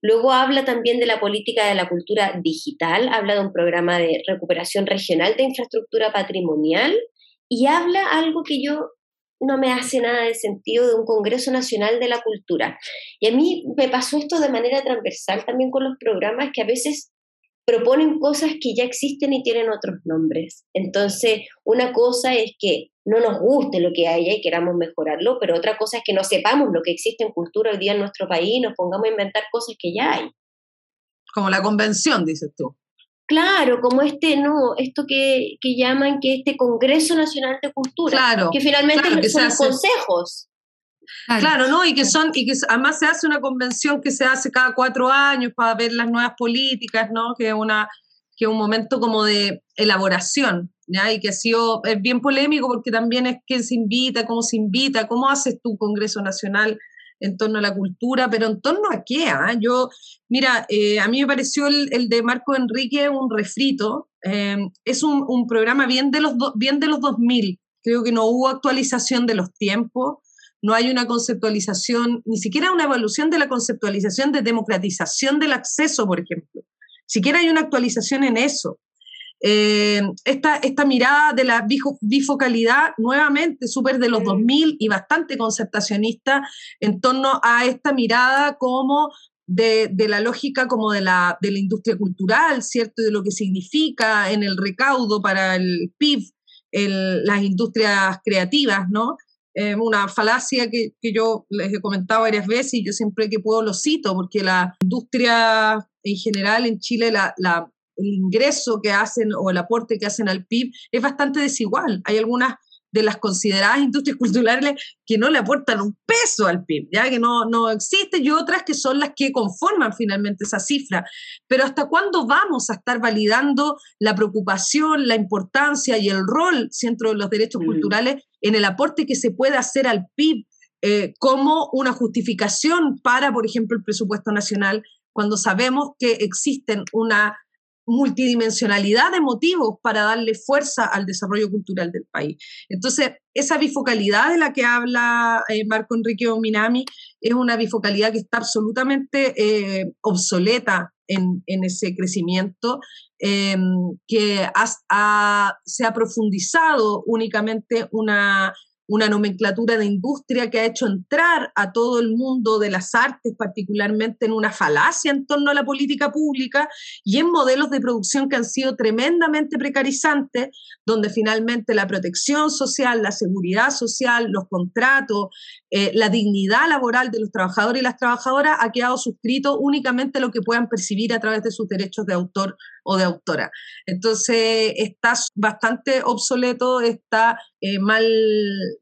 [0.00, 4.22] Luego habla también de la política de la cultura digital, habla de un programa de
[4.26, 6.96] recuperación regional de infraestructura patrimonial
[7.48, 8.90] y habla algo que yo
[9.40, 12.78] no me hace nada de sentido de un Congreso Nacional de la Cultura.
[13.20, 16.66] Y a mí me pasó esto de manera transversal también con los programas que a
[16.66, 17.12] veces
[17.64, 20.64] proponen cosas que ya existen y tienen otros nombres.
[20.72, 25.56] Entonces, una cosa es que no nos guste lo que haya y queramos mejorarlo, pero
[25.56, 28.26] otra cosa es que no sepamos lo que existe en cultura hoy día en nuestro
[28.26, 30.30] país y nos pongamos a inventar cosas que ya hay.
[31.34, 32.74] Como la convención, dices tú.
[33.28, 38.58] Claro, como este, no, esto que, que llaman que este Congreso Nacional de Cultura, que
[38.58, 40.48] finalmente son consejos.
[41.26, 41.68] Claro.
[41.68, 41.84] ¿no?
[41.84, 45.10] Y que son, y que además se hace una convención que se hace cada cuatro
[45.10, 47.34] años para ver las nuevas políticas, ¿no?
[47.36, 47.88] Que es una,
[48.34, 51.12] que un momento como de elaboración, ¿ya?
[51.12, 54.56] Y que ha sido, es bien polémico porque también es quién se invita, cómo se
[54.56, 56.78] invita, cómo haces tu Congreso Nacional
[57.20, 59.54] en torno a la cultura, pero en torno a qué, ¿ah?
[59.60, 59.90] Yo,
[60.28, 65.46] mira, eh, a mí me pareció el, de Marco Enrique un refrito, em, es un,
[65.46, 69.52] programa bien de, los bien de los 2000, creo que no hubo actualización de los
[69.54, 70.18] tiempos,
[70.60, 76.06] no hay una conceptualización, ni siquiera una evolución de la conceptualización de democratización del acceso,
[76.06, 76.62] por ejemplo.
[77.06, 78.78] Siquiera hay una actualización en eso.
[79.40, 81.66] Eh, esta, esta, mirada de la
[82.00, 86.42] bifocalidad, nuevamente súper de los 2000 y bastante concertacionista
[86.80, 89.12] en torno a esta mirada como
[89.46, 93.02] de, de, la lógica como de la, de la industria cultural, ¿cierto?
[93.02, 96.24] De lo que significa en el recaudo para el PIB
[96.70, 99.16] las industrias creativas, ¿no?
[99.80, 103.60] una falacia que, que, yo les he comentado varias veces y yo siempre que puedo
[103.60, 109.30] lo cito, porque la industria en general en Chile, la, la, el ingreso que hacen
[109.38, 112.00] o el aporte que hacen al PIB es bastante desigual.
[112.04, 112.54] Hay algunas
[112.90, 114.74] de las consideradas industrias culturales
[115.06, 118.62] que no le aportan un peso al PIB, ya que no, no existen, y otras
[118.62, 121.04] que son las que conforman finalmente esa cifra.
[121.46, 127.10] Pero ¿hasta cuándo vamos a estar validando la preocupación, la importancia y el rol centro
[127.10, 127.66] de los derechos mm.
[127.66, 130.46] culturales en el aporte que se puede hacer al PIB
[130.80, 134.82] eh, como una justificación para, por ejemplo, el presupuesto nacional,
[135.12, 137.36] cuando sabemos que existen una
[137.88, 142.36] multidimensionalidad de motivos para darle fuerza al desarrollo cultural del país.
[142.68, 146.84] Entonces, esa bifocalidad de la que habla eh, Marco Enrique Ominami
[147.20, 152.80] es una bifocalidad que está absolutamente eh, obsoleta en, ese crecimiento,
[153.18, 154.46] em, que
[155.64, 158.52] se ha profundizado únicamente una
[158.88, 163.34] una nomenclatura de industria que ha hecho entrar a todo el mundo de las artes,
[163.36, 166.68] particularmente en una falacia en torno a la política pública
[167.04, 170.48] y en modelos de producción que han sido tremendamente precarizantes,
[170.86, 175.28] donde finalmente la protección social, la seguridad social, los contratos,
[175.70, 180.30] eh, la dignidad laboral de los trabajadores y las trabajadoras ha quedado suscrito únicamente lo
[180.30, 182.56] que puedan percibir a través de sus derechos de autor
[182.90, 183.50] o de autora.
[183.84, 188.06] Entonces está bastante obsoleto, está eh, mal,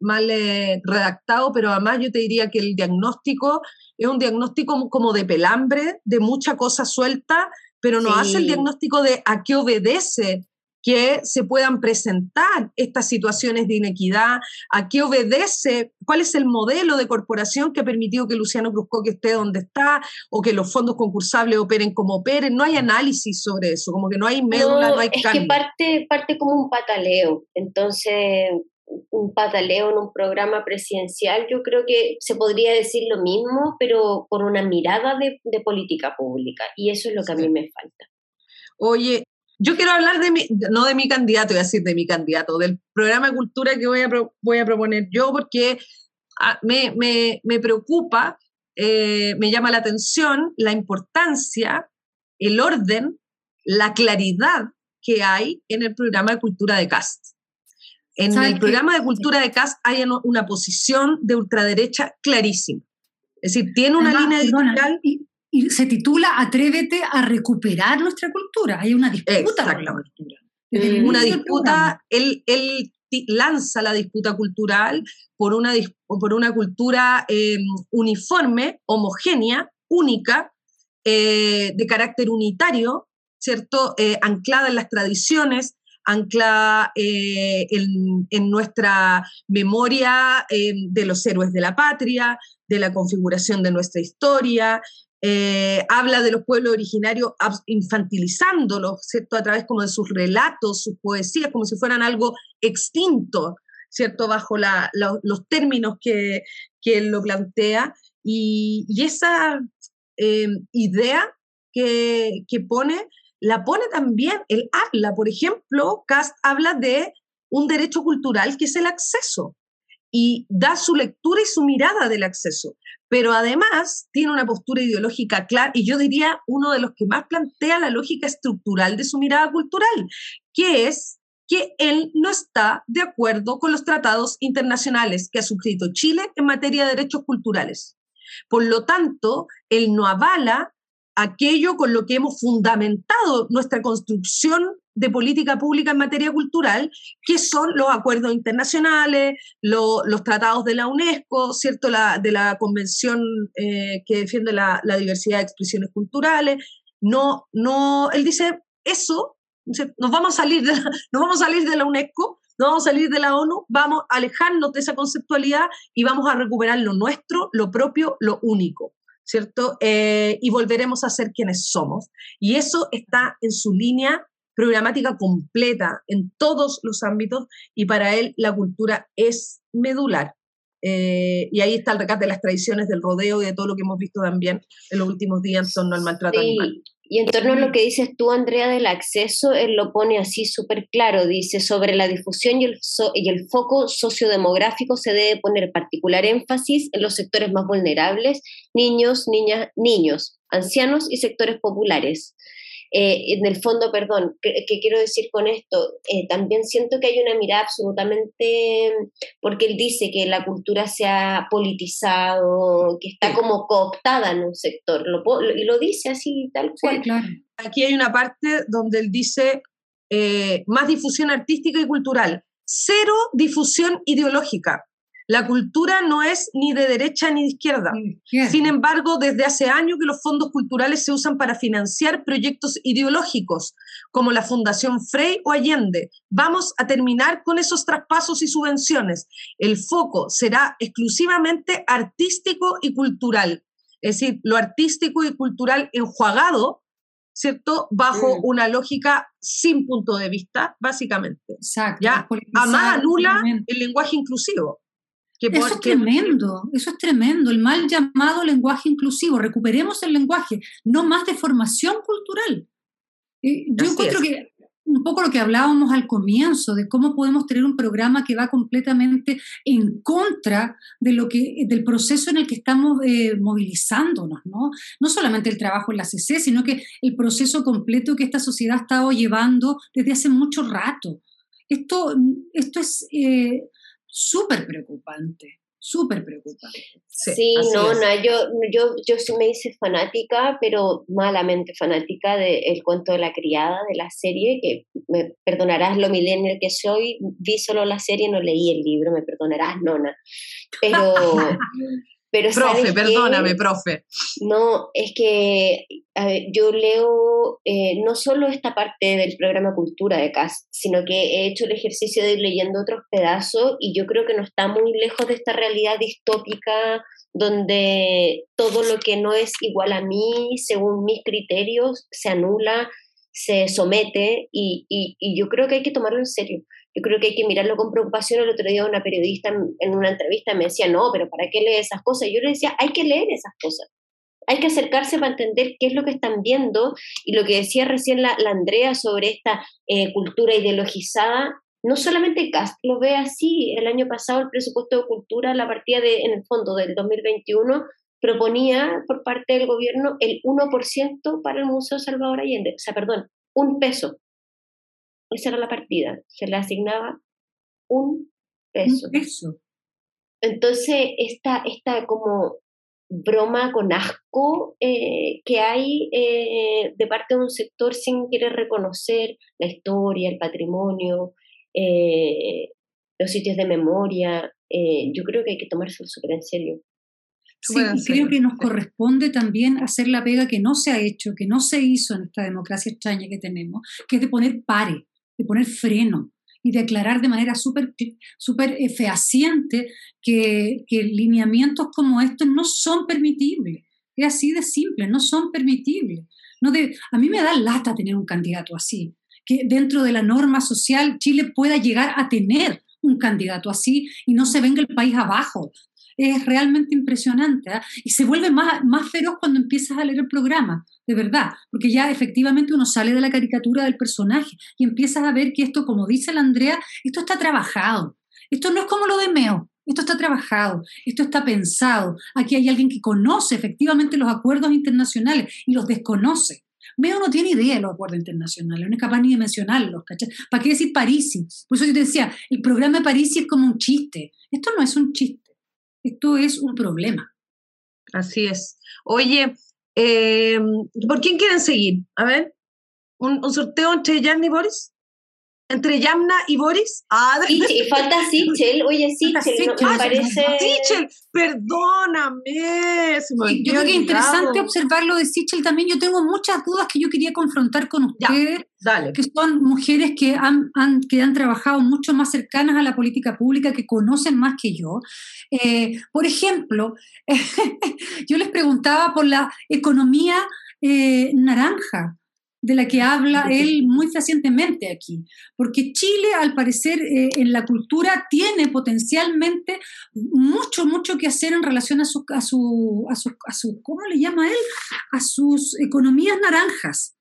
[0.01, 3.63] mal eh, redactado, pero además yo te diría que el diagnóstico
[3.99, 7.49] es un diagnóstico como de pelambre, de mucha cosa suelta,
[7.81, 10.47] pero no hace el diagnóstico de a qué obedece
[10.87, 14.39] que se puedan presentar estas situaciones de inequidad,
[14.73, 18.71] a qué obedece, cuál es el modelo de corporación que ha permitido que Luciano
[19.05, 22.55] que esté donde está o que los fondos concursables operen como operen.
[22.55, 26.07] No hay análisis sobre eso, como que no hay médula, no, hay Es que parte,
[26.09, 27.43] parte como un pataleo.
[27.55, 28.51] Entonces,
[29.11, 34.27] un pataleo en un programa presidencial, yo creo que se podría decir lo mismo, pero
[34.29, 36.63] con una mirada de, política pública.
[36.77, 38.05] Y eso es lo que a mí me falta.
[38.79, 39.25] Oye,
[39.59, 42.59] yo quiero hablar de mi, no de mi candidato, voy a decir de mi candidato,
[42.59, 44.11] del programa de cultura que voy a,
[44.43, 45.79] voy a proponer yo, porque
[46.41, 48.39] ah, me, me, me preocupa,
[48.75, 51.91] eh, me llama la atención la importancia,
[52.39, 53.19] el orden,
[53.65, 54.67] la claridad
[55.01, 57.37] que hay en el programa de cultura de CAST.
[58.17, 62.83] En el programa de cultura de CAST hay una posición de ultraderecha clarísima.
[63.43, 65.26] Es decir, tiene una línea editorial y
[65.71, 68.81] se titula Atrévete a recuperar nuestra cultura.
[68.81, 70.37] Hay una disputa por la cultura.
[71.05, 72.93] Una disputa, él, él,
[73.29, 75.03] lanza la disputa cultural
[75.37, 75.73] por una,
[76.07, 80.53] por una cultura em, uniforme, homogénea, única,
[81.05, 83.95] eh, de carácter unitario, ¿cierto?
[83.97, 91.53] Eh, anclada en las tradiciones, anclada eh, en, en, nuestra memoria em, de los héroes
[91.53, 92.39] de la patria,
[92.69, 94.81] de la configuración de nuestra historia,
[95.29, 97.33] eh, habla de los pueblos originarios
[97.67, 99.35] infantilizándolos, ¿cierto?
[99.35, 103.57] A través como de sus relatos, sus poesías, como si fueran algo extinto,
[103.91, 104.29] ¿cierto?
[104.29, 106.45] Bajo los términos que,
[106.85, 107.93] él lo plantea.
[108.23, 109.59] Y, esa
[110.17, 111.37] eh, idea
[111.73, 113.09] que, que, pone,
[113.41, 117.13] la pone también, él habla, por ejemplo, Cast habla de
[117.51, 119.57] un derecho cultural que es el acceso
[120.19, 122.77] y da su lectura y su mirada del acceso
[123.09, 127.25] pero además tiene una postura ideológica clara y yo diría uno de los que más
[127.29, 130.09] plantea la lógica estructural de su mirada cultural,
[130.53, 135.93] que es que él no está de acuerdo con los tratados internacionales que ha suscrito
[135.93, 137.97] Chile en materia de derechos culturales.
[138.49, 140.75] Por lo tanto, él no avala
[141.15, 146.91] aquello con lo que hemos fundamentado nuestra construcción de política pública en materia cultural,
[147.25, 151.91] que son los acuerdos internacionales, los tratados de la UNESCO, ¿cierto?
[151.91, 153.21] La, de la Convención
[153.57, 156.65] eh, que defiende la, diversidad de expresiones culturales.
[157.01, 160.83] No, no, él dice, eso, nos vamos a salir de la,
[161.13, 164.01] nos vamos a salir de la UNESCO, no vamos a salir de la ONU, vamos
[164.09, 168.95] a alejarnos de esa conceptualidad y vamos a recuperar lo nuestro, lo propio, lo único.
[169.29, 169.77] ¿Cierto?
[169.81, 172.11] Eh, y volveremos a ser quienes somos.
[172.39, 174.25] Y eso está en su línea
[174.57, 180.33] programática completa en todos los ámbitos y para él la cultura es medular.
[180.83, 183.77] Eh, y ahí está el recate de las tradiciones del rodeo y de todo lo
[183.77, 186.83] que hemos visto también en los últimos días en torno al maltrato animal.
[187.09, 190.45] Y en torno a lo que dices tú, Andrea, del acceso, él lo pone así
[190.45, 191.27] súper claro.
[191.27, 192.79] Dice, sobre la difusión y el,
[193.15, 198.43] y el foco sociodemográfico se debe poner particular énfasis en los sectores más vulnerables,
[198.75, 202.35] niños, niñas, niños, ancianos y sectores populares.
[202.93, 205.95] Eh, en el fondo, perdón, ¿qué, quiero decir con esto?
[206.09, 208.93] Eh, también siento que hay una mirada absolutamente,
[209.41, 214.55] porque él dice que la cultura se ha politizado, que está como cooptada en un
[214.55, 215.05] sector,
[215.57, 217.03] y lo dice así tal cual.
[217.03, 217.27] claro.
[217.59, 219.63] Aquí hay una parte donde él dice
[220.11, 224.85] eh, más difusión artística y cultural, cero difusión ideológica.
[225.29, 227.93] La cultura no es ni de derecha ni de izquierda.
[228.51, 233.75] Sin embargo, desde hace años que los fondos culturales se usan para financiar proyectos ideológicos,
[234.13, 236.11] como la Fundación Frey o Allende.
[236.31, 239.27] Vamos a terminar con esos traspasos y subvenciones.
[239.59, 243.65] El foco será exclusivamente artístico y cultural.
[244.03, 246.85] Es decir, lo artístico y cultural enjuagado,
[247.33, 247.89] ¿cierto?
[247.91, 251.55] Bajo una lógica sin punto de vista, básicamente.
[251.55, 251.99] Exacto.
[252.01, 252.29] ¿Ya?
[252.55, 254.81] Amada anula el lenguaje inclusivo
[255.41, 259.39] eso es tremendo, eso es tremendo, el mal llamado lenguaje inclusivo.
[259.39, 262.67] Recuperemos el lenguaje, no más de formación cultural.
[263.43, 264.53] Eh, yo encuentro que
[264.87, 268.49] un poco lo que hablábamos al comienzo, de cómo podemos tener un programa que va
[268.49, 274.71] completamente en contra de lo que, del proceso en el que estamos eh, movilizándonos, ¿no?
[275.01, 278.79] No solamente el trabajo en la CC, sino que el proceso completo que esta sociedad
[278.79, 281.21] ha estado llevando desde hace mucho rato.
[281.69, 282.15] Esto,
[282.53, 283.65] esto es eh,
[284.17, 287.03] súper preocupante, súper preocupante.
[287.07, 293.13] Sí, no, no, yo, yo, yo sí me hice fanática, pero malamente fanática del cuento
[293.13, 297.85] de la criada, de la serie, que me perdonarás lo millennial que soy, vi solo
[297.85, 300.17] la serie, no leí el libro, me perdonarás, nona.
[300.81, 300.97] Pero,
[302.43, 304.05] profe, perdóname, profe.
[304.41, 305.87] No, es que
[306.53, 311.47] yo leo eh, no solo esta parte del programa Cultura de CAS, sino que he
[311.47, 314.93] hecho el ejercicio de ir leyendo otros pedazos y yo creo que no está muy
[314.93, 321.05] lejos de esta realidad distópica donde todo lo que no es igual a mí, según
[321.05, 322.89] mis criterios, se anula,
[323.37, 326.65] se somete y, y yo creo que hay que tomarlo en serio
[326.97, 328.43] yo creo que hay que mirarlo con preocupación.
[328.43, 331.81] El otro día una periodista en, una entrevista me decía, no, pero ¿para qué leer
[331.81, 332.31] esas cosas?
[332.33, 333.89] yo le decía, hay que leer esas cosas.
[334.47, 337.85] Hay que acercarse para entender qué es lo que están viendo y lo que decía
[337.85, 341.53] recién la, Andrea sobre esta eh, cultura ideologizada.
[341.83, 343.75] No solamente Cast lo ve así.
[343.77, 347.85] El año pasado el presupuesto de cultura, la partida de, en el fondo del 2021,
[348.21, 352.71] proponía por parte del gobierno el 1% para el Museo Salvador Allende.
[352.71, 354.17] O sea, perdón, un peso
[355.31, 357.21] esa era la partida, se le asignaba
[357.89, 358.31] un
[358.73, 359.09] peso.
[359.11, 359.57] peso.
[360.41, 362.57] Entonces, esta, esta como
[363.09, 369.37] broma con asco eh, que hay eh, de parte de un sector sin querer reconocer
[369.59, 371.35] la historia, el patrimonio,
[371.73, 372.71] eh,
[373.19, 376.81] los sitios de memoria, yo creo que hay que tomárselo súper en serio.
[377.67, 381.33] Sí, y creo que nos corresponde también hacer la pega que no se ha hecho,
[381.37, 385.07] que no se hizo en esta democracia extraña que tenemos, que es de poner pare
[385.39, 387.95] de poner freno y de aclarar de manera súper
[388.39, 389.89] super eh, fehaciente
[390.21, 393.85] que, que lineamientos como estos no son permitibles.
[394.17, 396.25] Es así de simple, no son permitibles.
[396.61, 399.15] No de, a mí me da lata tener un candidato así,
[399.45, 404.35] que dentro de la norma social Chile pueda llegar a tener un candidato así y
[404.35, 405.71] no se venga el país abajo
[406.17, 407.83] es realmente impresionante ¿ah?
[408.05, 411.91] y se vuelve más, más feroz cuando empiezas a leer el programa, de verdad, porque
[411.91, 415.85] ya efectivamente uno sale de la caricatura del personaje y empiezas a ver que esto,
[415.85, 418.17] como dice la Andrea, esto está trabajado.
[418.51, 422.17] Esto no es como lo de Meo, esto está trabajado, esto está pensado.
[422.35, 426.65] Aquí hay alguien que conoce efectivamente los acuerdos internacionales y los desconoce.
[426.97, 430.03] Meo no tiene idea de los acuerdos internacionales, no es capaz ni de mencionarlos,
[430.51, 431.47] ¿Para qué decir Parisi?
[431.69, 434.33] Por eso yo te decía, el programa de Parisi es como un chiste.
[434.51, 435.51] Esto no es un chiste.
[436.07, 437.35] Esto es un problema.
[438.13, 438.79] Así es.
[439.05, 439.57] Oye,
[439.97, 440.61] eh,
[441.09, 442.05] ¿por quién quieren seguir?
[442.15, 442.55] A ver,
[443.19, 444.93] ¿un, sorteo entre Jan y Boris?
[445.69, 447.05] Entre Yamna y Boris.
[447.11, 447.61] Ah, y
[447.91, 450.45] falta Sichel, oye, Sichel, ¿no me parece?
[450.59, 453.19] Sichel, perdóname.
[453.65, 455.89] yo creo que es interesante observar lo de Sichel también.
[455.89, 458.61] Yo tengo muchas dudas que yo quería confrontar con ustedes,
[459.15, 460.71] que son mujeres que han,
[461.09, 465.01] que han trabajado mucho más cercanas a la política pública, que conocen más que yo.
[465.51, 466.95] Eh, por ejemplo,
[468.29, 470.37] yo les preguntaba por la economía
[470.81, 472.17] eh, naranja
[472.67, 475.25] de la que habla él muy fehacientemente aquí,
[475.57, 479.79] porque Chile, al parecer, eh, en la cultura tiene potencialmente
[480.13, 484.49] mucho, mucho que hacer en relación a su, a su, a su, ¿cómo le llama
[484.49, 484.57] él?
[485.13, 487.15] A sus economías naranjas.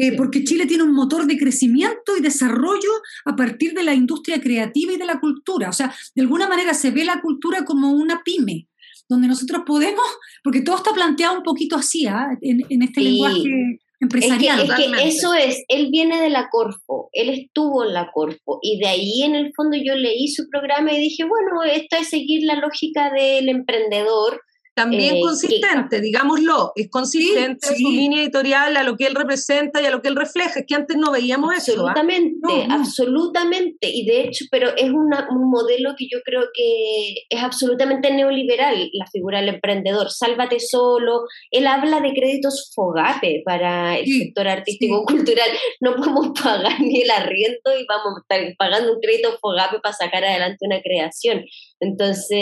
[0.00, 2.92] Eh, porque Chile tiene un motor de crecimiento y desarrollo
[3.24, 5.70] a partir de la industria creativa y de la cultura.
[5.70, 8.68] O sea, de alguna manera se ve la cultura como una pyme,
[9.08, 10.06] donde nosotros podemos,
[10.44, 12.28] porque todo está planteado un poquito así, ¿ah?
[12.40, 14.60] en, este lenguaje empresarial.
[14.60, 18.78] Es que, eso es, él viene de la Corfo, él estuvo en la Corfo y
[18.78, 22.42] de ahí en el fondo yo leí su programa y dije, bueno, esto es seguir
[22.44, 24.40] la lógica del emprendedor
[24.78, 29.86] también eh, consistente, digámoslo, es consistente su línea editorial a lo que él representa y
[29.86, 31.72] a lo que él refleja, es que antes no veíamos eso.
[31.86, 31.90] ¿ah?
[31.90, 38.12] Absolutamente, absolutamente, y de hecho, pero es un modelo que yo creo que es absolutamente
[38.12, 44.46] neoliberal, la figura del emprendedor, sálvate solo, él habla de créditos fogape para el sector
[44.46, 45.50] artístico-cultural,
[45.80, 49.94] no podemos pagar ni el arriendo y vamos a estar pagando un crédito fogape para
[49.94, 51.44] sacar adelante una creación.
[51.80, 52.38] Entonces,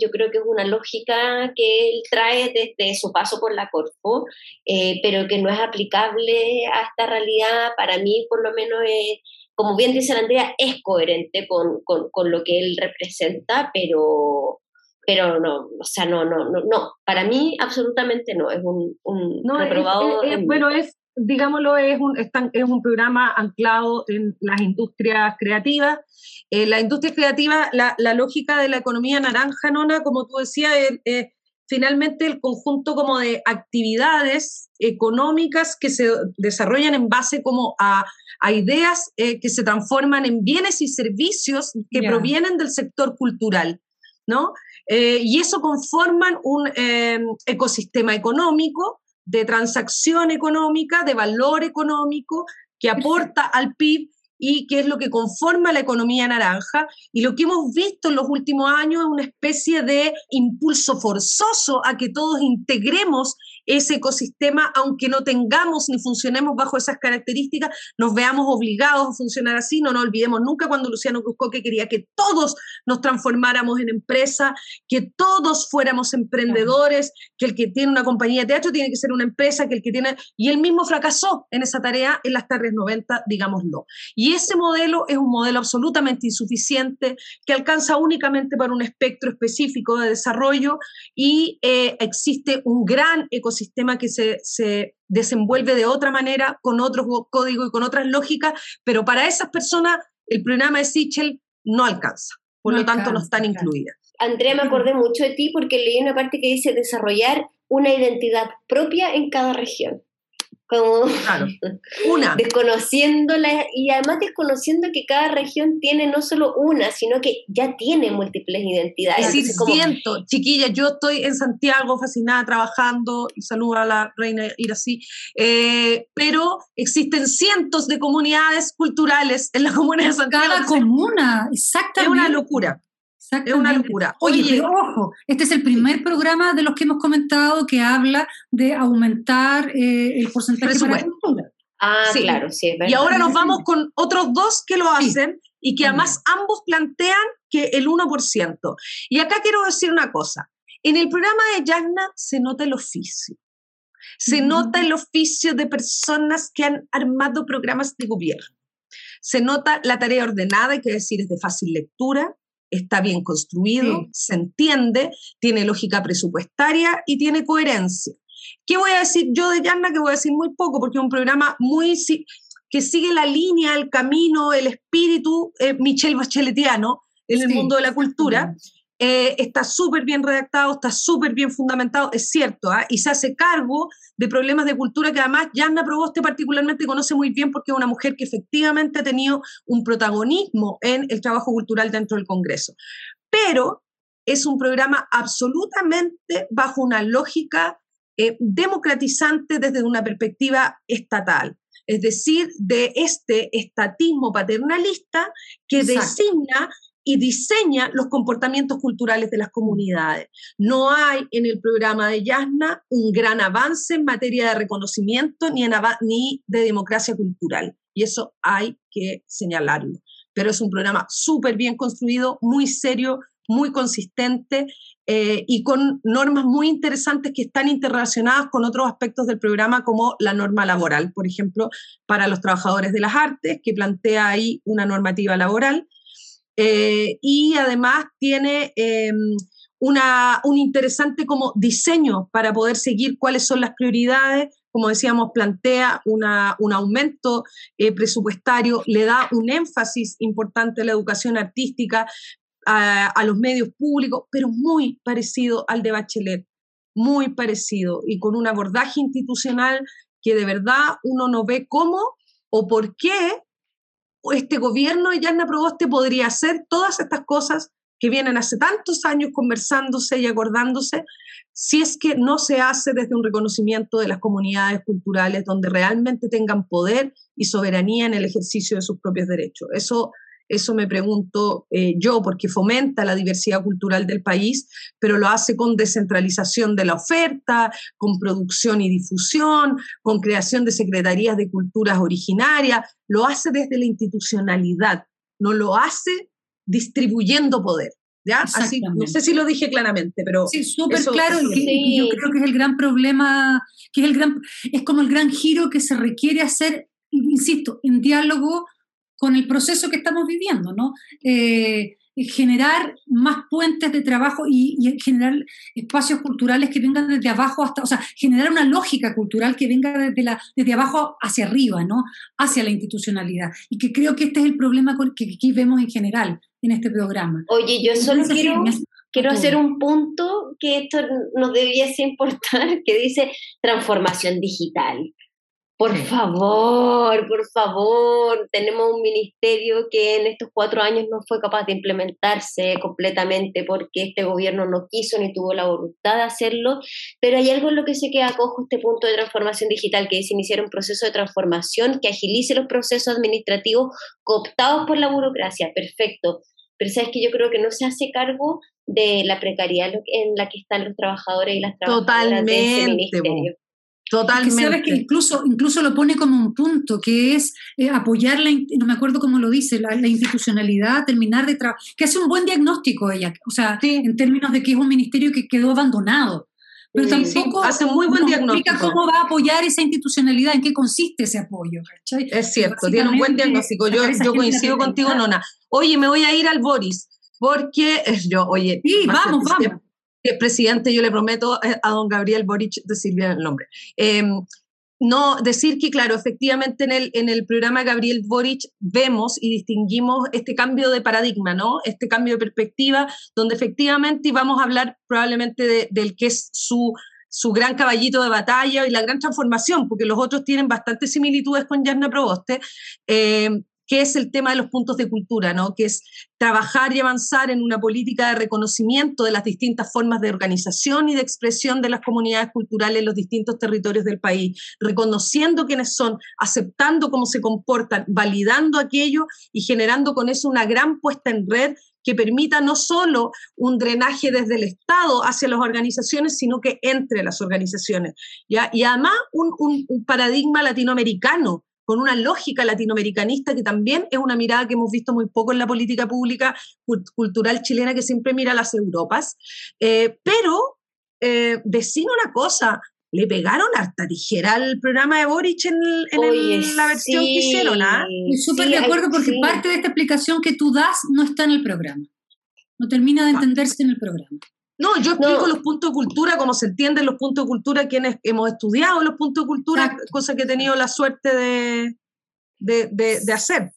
[0.00, 4.26] yo creo que es una lógica que él trae desde su paso por la Corfo,
[4.64, 7.72] eh, pero que no es aplicable a esta realidad.
[7.76, 9.20] Para mí, por lo menos, es,
[9.54, 14.60] como bien dice Andrea, es coherente con, con, lo que él representa, pero,
[15.06, 19.58] pero no, o sea, no, no, no, no, para mí absolutamente no, es un, un
[19.58, 20.22] reprobado.
[20.44, 25.98] bueno, es, digámoslo, es un, es un programa anclado en las industrias creativas.
[26.50, 30.72] Eh, la industria creativa, la, la, lógica de la economía naranja, Nona, como tú decías,
[31.04, 31.26] es,
[31.68, 38.04] finalmente el conjunto como de actividades económicas que se desarrollan en base como a,
[38.40, 43.80] a ideas eh, que se transforman en bienes y servicios que provienen del sector cultural.
[44.26, 44.52] ¿no?
[44.86, 46.70] Eh, y eso conforman un
[47.46, 52.46] ecosistema económico de transacción económica, de valor económico
[52.78, 54.10] que aporta al PIB
[54.44, 56.88] y que es lo que conforma la economía naranja.
[57.12, 61.80] Y lo que hemos visto en los últimos años es una especie de impulso forzoso
[61.86, 63.36] a que todos integremos
[63.66, 69.56] ese ecosistema, aunque no tengamos ni funcionemos bajo esas características, nos veamos obligados a funcionar
[69.56, 69.80] así.
[69.80, 72.54] No nos olvidemos nunca cuando Luciano que quería que todos
[72.86, 74.54] nos transformáramos en empresa,
[74.88, 79.12] que todos fuéramos emprendedores, que el que tiene una compañía de teatro tiene que ser
[79.12, 80.16] una empresa, que el que tiene...
[80.36, 83.86] Y él mismo fracasó en esa tarea en las tardes 90, digámoslo.
[84.14, 89.98] Y ese modelo es un modelo absolutamente insuficiente que alcanza únicamente para un espectro específico
[89.98, 90.78] de desarrollo
[91.14, 93.51] y eh, existe un gran ecosistema
[93.98, 98.52] que se, se desenvuelve de otra manera, con otros códigos y con otras lógicas,
[98.84, 103.44] pero para esas personas el programa de Sichel no alcanza, por lo tanto no están
[103.44, 103.96] incluidas.
[104.18, 108.50] Andrea, me acordé mucho de ti porque leí una parte que dice desarrollar una identidad
[108.68, 110.02] propia en cada región
[110.72, 111.02] como
[112.12, 112.36] una.
[112.36, 118.10] desconociéndola y además desconociendo que cada región tiene no solo una, sino que ya tiene
[118.10, 119.26] múltiples identidades.
[119.30, 125.00] Sí, siento, chiquilla, yo estoy en Santiago fascinada trabajando, y saludo a la reina Irací,
[125.36, 130.44] eh, pero existen cientos de comunidades culturales en la comunidad de Santiago.
[130.48, 132.16] Cada comuna, exactamente.
[132.16, 132.82] Es una locura.
[133.44, 134.14] Es una locura.
[134.20, 138.28] Oye, pero ojo, este es el primer programa de los que hemos comentado que habla
[138.50, 141.06] de aumentar eh, el porcentaje de la
[141.84, 142.76] Ah, claro, sí.
[142.86, 147.16] y ahora nos vamos con otros dos que lo hacen y que además ambos plantean
[147.50, 148.76] que el 1%.
[149.08, 150.48] Y acá quiero decir una cosa.
[150.84, 153.36] En el programa de Yagna se nota el oficio.
[154.18, 158.56] Se nota el oficio de personas que han armado programas de gobierno.
[159.20, 162.36] Se nota la tarea ordenada, hay que decir, es de fácil lectura,
[162.72, 168.14] está bien construido, se entiende, tiene lógica presupuestaria y tiene coherencia.
[168.66, 169.92] ¿Qué voy a decir yo de Yarna?
[169.92, 171.94] Que voy a decir muy poco, porque es un programa muy
[172.70, 177.82] que sigue la línea, el camino, el espíritu eh, Michel Bacheletiano en el mundo de
[177.82, 178.56] la cultura.
[179.04, 182.86] Eh, está súper bien redactado, está súper bien fundamentado, es cierto, ¿ah?
[182.88, 187.30] y se hace cargo de problemas de cultura que además Yanna Proboste particularmente conoce muy
[187.30, 191.90] bien porque es una mujer que efectivamente ha tenido un protagonismo en el trabajo cultural
[191.90, 192.74] dentro del Congreso.
[193.28, 193.82] Pero
[194.24, 197.80] es un programa absolutamente bajo una lógica
[198.16, 205.32] eh, democratizante desde una perspectiva estatal es decir, de este estatismo paternalista
[205.66, 206.70] que designa
[207.04, 210.28] y diseña los comportamientos culturales de las comunidades.
[210.58, 216.42] No hay en el programa de Yasna un gran avance en materia de reconocimiento ni,
[216.46, 217.76] de democracia cultural.
[217.94, 219.98] Y eso hay que señalarlo.
[220.32, 224.66] Pero es un programa súper bien construido, muy serio, muy consistente
[225.06, 230.14] eh, y con normas muy interesantes que están interrelacionadas con otros aspectos del programa, como
[230.20, 231.68] la norma laboral, por ejemplo,
[232.06, 235.88] para los trabajadores de las artes, que plantea ahí una normativa laboral
[236.56, 239.36] eh, y además tiene em,
[239.80, 244.54] una, un interesante como diseño para poder seguir cuáles son las prioridades.
[244.70, 247.44] Como decíamos, plantea una, un aumento
[247.78, 252.06] eh, presupuestario, le da un énfasis importante a la educación artística,
[252.64, 256.46] a los medios públicos, pero muy parecido al de Bachelet,
[256.94, 259.80] muy parecido y con un abordaje institucional
[260.22, 261.98] que de verdad uno no ve cómo
[262.50, 263.42] o por qué
[264.32, 269.30] este gobierno de Yarna Proboste podría hacer todas estas cosas que vienen hace tantos años
[269.32, 271.04] conversándose y acordándose,
[271.52, 276.28] si es que no se hace desde un reconocimiento de las comunidades culturales donde realmente
[276.28, 279.68] tengan poder y soberanía en el ejercicio de sus propios derechos.
[279.72, 280.10] Eso
[280.52, 285.56] eso me pregunto eh, yo, porque fomenta la diversidad cultural del país, pero lo hace
[285.56, 291.98] con descentralización de la oferta, con producción y difusión, con creación de secretarías de culturas
[291.98, 295.04] originarias, lo hace desde la institucionalidad,
[295.40, 296.30] no lo hace
[296.66, 297.92] distribuyendo poder.
[298.24, 298.42] ¿Ya?
[298.42, 300.46] Así, no sé si lo dije claramente, pero...
[300.46, 303.60] Sí, súper claro, y, yo creo que es el gran problema,
[303.92, 304.40] que es, el gran,
[304.70, 308.66] es como el gran giro que se requiere hacer, insisto, en diálogo
[309.22, 310.94] con el proceso que estamos viviendo, ¿no?
[311.22, 315.34] Eh, generar más puentes de trabajo y, generar
[315.76, 319.96] espacios culturales que vengan desde abajo hasta, o sea, generar una lógica cultural que venga
[319.96, 322.02] desde, la, desde abajo hacia arriba, ¿no?
[322.36, 323.52] Hacia la institucionalidad.
[323.70, 326.90] Y que creo que este es el problema que aquí vemos en general en este
[326.90, 327.44] programa.
[327.46, 328.64] Oye, yo solo quiero,
[329.12, 330.98] quiero hacer un punto que esto
[331.36, 335.14] nos debiese importar, que dice transformación digital.
[335.82, 341.64] Por favor, por favor, tenemos un ministerio que en estos cuatro años no fue capaz
[341.66, 346.78] de implementarse completamente porque este gobierno no quiso ni tuvo la voluntad de hacerlo,
[347.20, 350.20] pero hay algo en lo que se queda cojo este punto de transformación digital, que
[350.20, 353.88] es iniciar un proceso de transformación que agilice los procesos administrativos
[354.22, 355.72] cooptados por la burocracia.
[355.74, 356.42] Perfecto.
[356.78, 360.48] Pero sabes que yo creo que no se hace cargo de la precariedad en la
[360.48, 363.56] que están los trabajadores y las trabajadoras Totalmente, de ese ministerio.
[364.12, 364.62] Totalmente.
[364.62, 368.84] sabes que incluso, incluso lo pone como un punto, que es eh, apoyar, la, no
[368.84, 373.10] me acuerdo cómo lo dice, la, institucionalidad, terminar de trabajar, que hace un buen diagnóstico
[373.10, 376.46] ella, o sea, en términos de que es un ministerio que quedó abandonado.
[376.92, 378.76] Pero tampoco hace muy buen diagnóstico.
[378.82, 381.80] cómo va a apoyar esa institucionalidad, en qué consiste ese apoyo.
[382.30, 383.88] Es cierto, tiene un buen diagnóstico.
[383.88, 385.42] Yo, yo coincido contigo, Nona.
[385.70, 387.08] Oye, me voy a ir al Boris,
[387.38, 388.82] porque yo, oye.
[388.84, 389.80] Sí, vamos, vamos
[390.38, 393.66] presidente, yo le prometo eh, a don Gabriel Boric decir bien el nombre.
[393.96, 394.40] Em,
[395.00, 400.28] no, decir que, claro, efectivamente en el, en el programa Gabriel Boric vemos y distinguimos
[400.32, 401.80] este cambio de paradigma, ¿no?
[401.84, 406.92] Este cambio de perspectiva, donde efectivamente vamos a hablar probablemente del que es su,
[407.28, 411.64] su gran caballito de batalla y la gran transformación, porque los otros tienen bastantes similitudes
[411.64, 412.60] con Yarna Proboste,
[413.08, 413.50] eh,
[413.92, 415.74] que es el tema de los puntos de cultura, ¿no?
[415.76, 416.02] que es
[416.38, 421.14] trabajar y avanzar en una política de reconocimiento de las distintas formas de organización y
[421.14, 426.16] de expresión de las comunidades culturales en los distintos territorios del país, reconociendo quiénes son,
[426.38, 431.74] aceptando cómo se comportan, validando aquello y generando con eso una gran puesta en red
[432.02, 437.22] que permita no solo un drenaje desde el Estado hacia las organizaciones, sino que entre
[437.22, 438.14] las organizaciones.
[438.48, 438.70] ¿ya?
[438.72, 444.66] Y además un, un paradigma latinoamericano con una lógica latinoamericanista que también es una mirada
[444.66, 446.56] que hemos visto muy poco en la política pública
[447.14, 449.36] cultural chilena que siempre mira a las Europas.
[449.80, 450.78] Eh, pero
[451.20, 452.80] eh, decir una cosa,
[453.12, 458.06] le pegaron harta tijera al programa de Boric en, la versión que hicieron, ¿ah?
[458.08, 461.50] Estoy súper de acuerdo porque parte de esta explicación que tú das no está en
[461.52, 462.04] el programa.
[462.78, 463.34] No termina de ah.
[463.34, 464.38] entenderse en el programa.
[464.78, 468.16] No, yo explico los puntos de cultura, como se entienden los puntos de cultura, quienes
[468.22, 471.96] hemos estudiado los puntos de cultura, cosa que he tenido la suerte de,
[472.58, 473.70] de, hacer.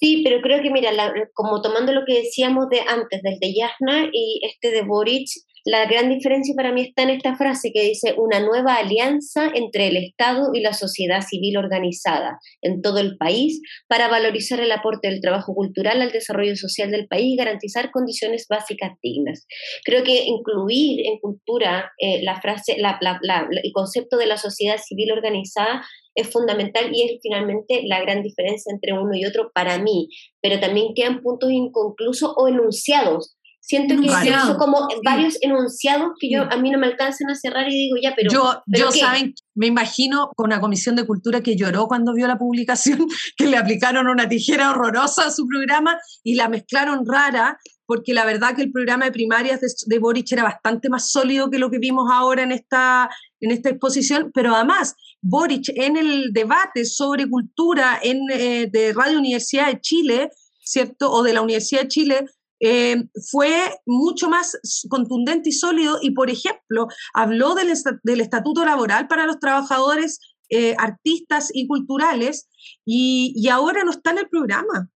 [0.00, 0.90] Sí, pero creo que, mira,
[1.34, 5.28] como tomando lo que decíamos de antes, del de Yasna y este de Boric,
[5.70, 9.86] la gran diferencia para mí está en esta frase que dice una nueva alianza entre
[9.86, 15.08] el Estado y la sociedad civil organizada en todo el país para valorizar el aporte
[15.08, 19.46] del trabajo cultural al desarrollo social del país y garantizar condiciones básicas dignas.
[19.84, 25.82] Creo que incluir en cultura eh, la frase, el concepto de la sociedad civil organizada
[26.16, 30.08] es fundamental y es finalmente la gran diferencia entre uno y otro para mí,
[30.42, 33.36] pero también quedan puntos inconclusos o enunciados
[33.70, 37.70] Siento que son como varios enunciados que yo a mí no me alcanzan a cerrar
[37.70, 38.28] y digo, ya, pero...
[38.28, 42.36] Yo, yo saben, me imagino con una comisión de cultura que lloró cuando vio la
[42.36, 43.06] publicación,
[43.36, 48.24] que le aplicaron una tijera horrorosa a su programa y la mezclaron rara, porque la
[48.24, 51.70] verdad que el programa de primarias de, de Boric era bastante más sólido que lo
[51.70, 53.08] que vimos ahora en esta,
[53.38, 59.20] en esta exposición, pero además Boric en el debate sobre cultura en, eh, de Radio
[59.20, 61.12] Universidad de Chile, ¿cierto?
[61.12, 62.26] O de la Universidad de Chile,
[62.60, 64.56] eh, fue mucho más
[64.88, 70.74] contundente y sólido y, por ejemplo, habló del, del estatuto laboral para los trabajadores eh,
[70.78, 72.48] artistas y culturales
[72.84, 74.90] y, y, ahora no está en el programa.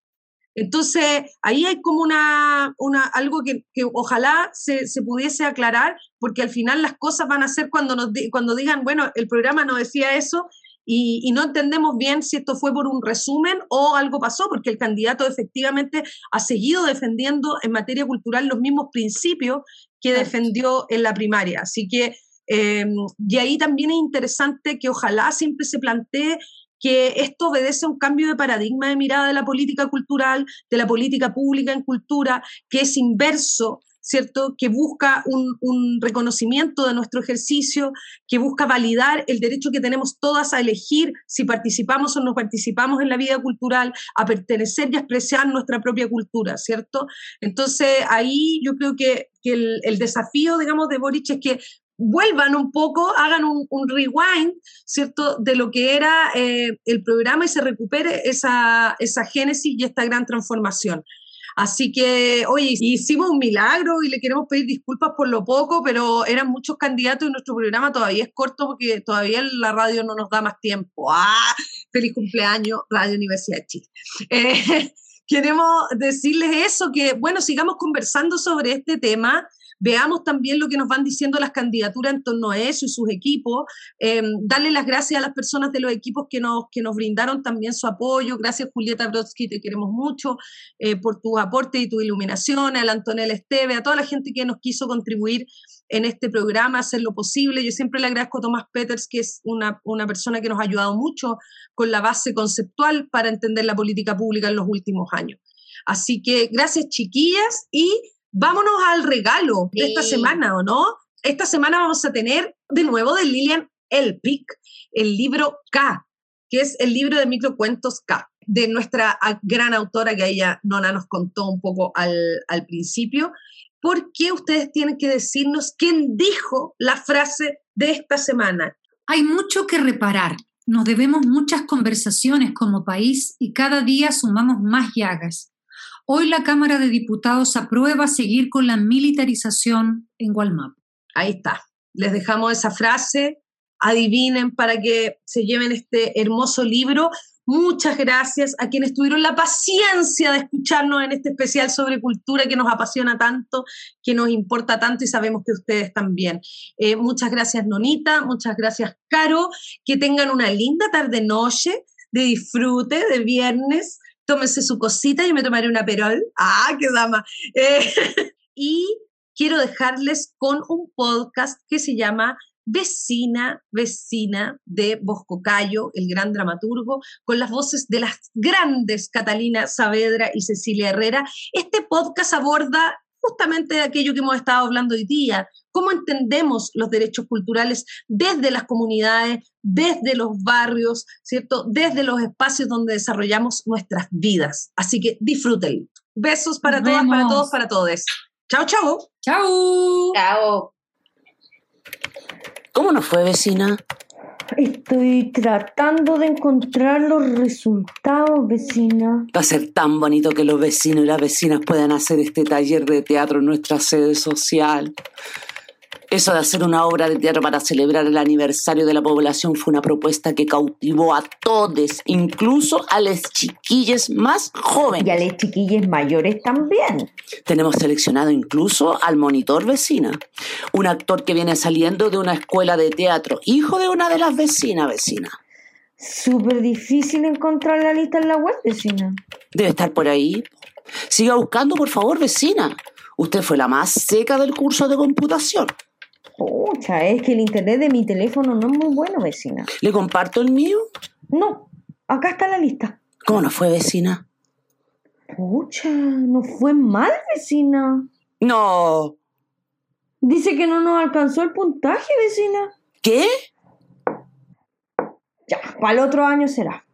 [0.55, 6.41] Entonces, ahí hay como una, una algo que, que ojalá se, se, pudiese aclarar, porque
[6.41, 9.75] al final las cosas van a ser cuando, nos, cuando digan, bueno, el programa no
[9.75, 10.47] decía eso,
[10.85, 14.77] y, no entendemos bien si esto fue por un resumen o algo pasó, porque el
[14.77, 19.61] candidato efectivamente ha seguido defendiendo en materia cultural los mismos principios
[20.01, 21.61] que defendió en la primaria.
[21.61, 22.15] Así que,
[22.47, 22.93] em,
[23.27, 26.37] y ahí también es interesante que ojalá siempre se plantee
[26.79, 30.77] que esto obedece a un cambio de paradigma de mirada de la política cultural, de
[30.77, 34.55] la política pública en cultura, que es inverso ¿cierto?
[34.57, 37.93] Que busca un, reconocimiento de nuestro ejercicio,
[38.27, 43.01] que busca validar el derecho que tenemos todas a elegir si participamos o no participamos
[43.01, 47.07] en la vida cultural, a pertenecer y a expresar nuestra propia cultura, ¿cierto?
[47.39, 51.59] Entonces ahí yo creo que, el, desafío, digamos, de Boric es que
[51.97, 54.53] vuelvan un poco, hagan un, rewind,
[54.85, 59.83] ¿cierto?, de lo que era eh, el programa y se recupere esa, esa génesis y
[59.83, 61.03] esta gran transformación.
[61.55, 66.25] Así que, oye, hicimos un milagro y le queremos pedir disculpas por lo poco, pero
[66.25, 70.29] eran muchos candidatos y nuestro programa todavía es corto porque todavía la radio no nos
[70.29, 71.11] da más tiempo.
[71.11, 71.55] ¡Ah!
[71.91, 73.87] Feliz cumpleaños, Radio Universidad de Chile.
[74.29, 74.93] Eh,
[75.27, 79.47] queremos decirles eso, que bueno, sigamos conversando sobre este tema.
[79.83, 83.09] Veamos también lo que nos van diciendo las candidaturas en torno a eso y sus
[83.09, 83.65] equipos.
[83.99, 87.43] Em, darle las gracias a las personas de los equipos que nos, que nos brindaron
[87.43, 88.37] también su apoyo.
[88.37, 90.37] Gracias, Julieta Brodsky, te queremos mucho
[90.79, 92.77] eh, por tu aporte y tu iluminación.
[92.77, 95.47] Al Antonel Esteve, a toda la gente que nos quiso contribuir
[95.89, 97.61] en este programa, hacer lo posible.
[97.61, 100.63] Yo siempre le agradezco a Tomás Peters, que es una, una persona que nos ha
[100.63, 101.35] ayudado mucho
[101.75, 105.41] con la base conceptual para entender la política pública en los últimos años.
[105.85, 107.91] Así que gracias chiquillas y
[108.33, 110.85] vámonos al regalo de esta semana, ¿o no?
[111.21, 114.43] Esta semana vamos a tener de nuevo de Lilian Elpic
[114.91, 116.05] el libro K,
[116.49, 121.05] que es el libro de microcuentos K, de nuestra gran autora que ella, Nona, nos
[121.07, 122.13] contó un poco al,
[122.47, 123.31] al principio.
[123.79, 128.75] ¿Por qué ustedes tienen que decirnos quién dijo la frase de esta semana?
[129.07, 130.35] Hay mucho que reparar.
[130.65, 135.52] Nos debemos muchas conversaciones como país y cada día sumamos más llagas.
[136.05, 140.81] Hoy la Cámara de Diputados aprueba seguir con la militarización en Gualmapu.
[141.15, 141.63] Ahí está.
[141.93, 143.41] Les dejamos esa frase.
[143.79, 147.09] Adivinen para que se lleven este hermoso libro.
[147.45, 152.57] Muchas gracias a quienes tuvieron la paciencia de escucharnos en este especial sobre cultura que
[152.57, 153.63] nos apasiona tanto,
[154.01, 156.41] que nos importa tanto y sabemos que ustedes también.
[156.77, 158.25] Eh, muchas gracias, Nonita.
[158.25, 159.49] Muchas gracias, Caro.
[159.85, 165.67] Que tengan una linda tarde-noche de disfrute de viernes tómese su cosita, y me tomaré
[165.67, 166.23] una perol.
[166.37, 167.23] ¡Ah, qué dama!
[167.55, 167.79] Eh,
[168.55, 168.85] y
[169.35, 176.31] quiero dejarles con un podcast que se llama Vecina, Vecina de Bosco Cayo, el gran
[176.31, 181.25] dramaturgo, con las voces de las grandes Catalina Saavedra y Cecilia Herrera.
[181.51, 187.25] Este podcast aborda justamente aquello que hemos estado hablando hoy día, cómo entendemos los derechos
[187.27, 191.65] culturales desde las comunidades, desde los barrios, ¿cierto?
[191.69, 194.71] Desde los espacios donde desarrollamos nuestras vidas.
[194.75, 195.87] Así que disfrútenlo.
[196.15, 198.05] Besos para todas, para todos, para todos.
[198.49, 199.09] Chao, chao.
[199.21, 200.11] Chao.
[200.13, 200.73] Chao.
[202.73, 203.77] ¿Cómo nos fue, vecina?
[204.57, 209.25] Estoy tratando de encontrar los resultados, vecina.
[209.35, 212.85] Va a ser tan bonito que los vecinos y las vecinas puedan hacer este taller
[212.85, 214.93] de teatro en nuestra sede social.
[216.13, 219.71] Eso de hacer una obra de teatro para celebrar el aniversario de la población fue
[219.71, 225.07] una propuesta que cautivó a todos, incluso a las chiquillas más jóvenes.
[225.07, 227.09] Y a las chiquillas mayores también.
[227.45, 230.11] Tenemos seleccionado incluso al monitor vecina,
[230.71, 234.35] un actor que viene saliendo de una escuela de teatro, hijo de una de las
[234.35, 235.31] vecinas vecina.
[235.97, 239.15] Súper difícil encontrar la lista en la web, vecina.
[239.51, 240.43] Debe estar por ahí.
[241.09, 242.77] Siga buscando, por favor, vecina.
[243.17, 245.65] Usted fue la más seca del curso de computación.
[246.37, 249.65] Pucha, es que el internet de mi teléfono no es muy bueno, vecina.
[249.81, 250.77] ¿Le comparto el mío?
[251.29, 251.69] No,
[252.07, 252.99] acá está la lista.
[253.25, 254.27] ¿Cómo no fue, vecina?
[255.35, 258.07] Pucha, no fue mal, vecina.
[258.39, 259.15] No.
[260.21, 262.71] Dice que no nos alcanzó el puntaje, vecina.
[263.01, 263.27] ¿Qué?
[265.47, 266.85] Ya, para el otro año será.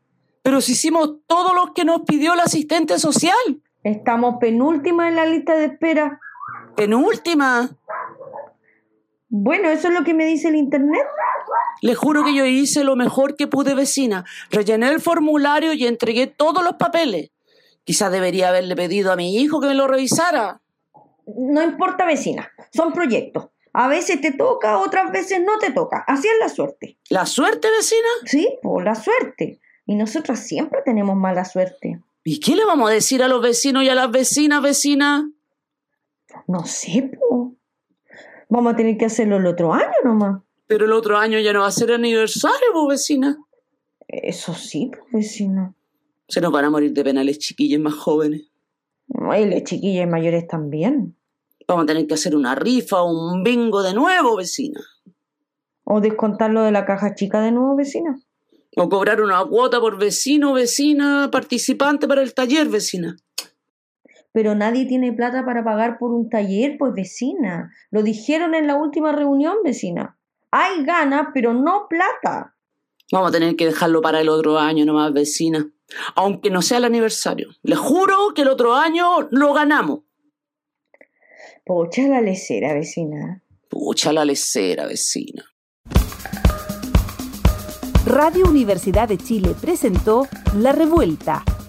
[0.42, 3.36] Pero si hicimos todo lo que nos pidió el asistente social.
[3.84, 6.20] Estamos penúltima en la lista de espera.
[6.76, 7.70] ¿Penúltima?
[9.30, 11.06] Bueno, eso es lo que me dice el internet.
[11.82, 14.26] Le juro que yo hice lo mejor que pude, vecina.
[14.50, 17.32] Rellené el formulario y entregué todos los papeles.
[17.84, 20.62] Quizás debería haberle pedido a mi hijo que me lo revisara.
[21.26, 22.52] No importa, vecina.
[22.74, 23.50] Son proyectos.
[23.72, 26.04] A veces te toca, otras veces no te toca.
[26.08, 26.98] Así es la suerte.
[27.10, 28.08] ¿La suerte, vecina?
[28.26, 29.60] Sí, por la suerte.
[29.86, 32.00] Y nosotras siempre tenemos mala suerte.
[32.24, 35.32] ¿Y qué le vamos a decir a los vecinos y a las vecinas, vecina?
[36.48, 37.39] No sé, po.
[38.50, 40.42] Vamos a tener que hacerlo el otro año nomás.
[40.66, 43.38] Pero el otro año ya no va a ser aniversario, vos, vecina.
[44.08, 45.76] Eso sí, pues, vecina.
[46.28, 48.50] Se nos van a morir de penales chiquillas más jóvenes.
[49.08, 51.16] Y las chiquillas mayores también.
[51.68, 54.82] Vamos a tener que hacer una rifa o un bingo de nuevo, vecina.
[55.84, 58.20] O descontarlo de la caja chica de nuevo, vecina.
[58.76, 63.18] O cobrar una cuota por vecino, vecina, participante para el taller, vecina.
[64.32, 67.74] Pero nadie tiene plata para pagar por un taller, pues vecina.
[67.90, 70.18] Lo dijeron en la última reunión, vecina.
[70.52, 72.56] Hay ganas, pero no plata.
[73.12, 75.68] Vamos a tener que dejarlo para el otro año nomás, vecina.
[76.16, 77.50] Aunque no sea el aniversario.
[77.64, 80.02] Le juro que el otro año lo ganamos.
[81.66, 83.44] Pucha la lecera, vecina.
[83.68, 85.44] Pucha la lecera, vecina.
[88.06, 90.28] Radio Universidad de Chile presentó
[90.58, 91.44] La Revuelta.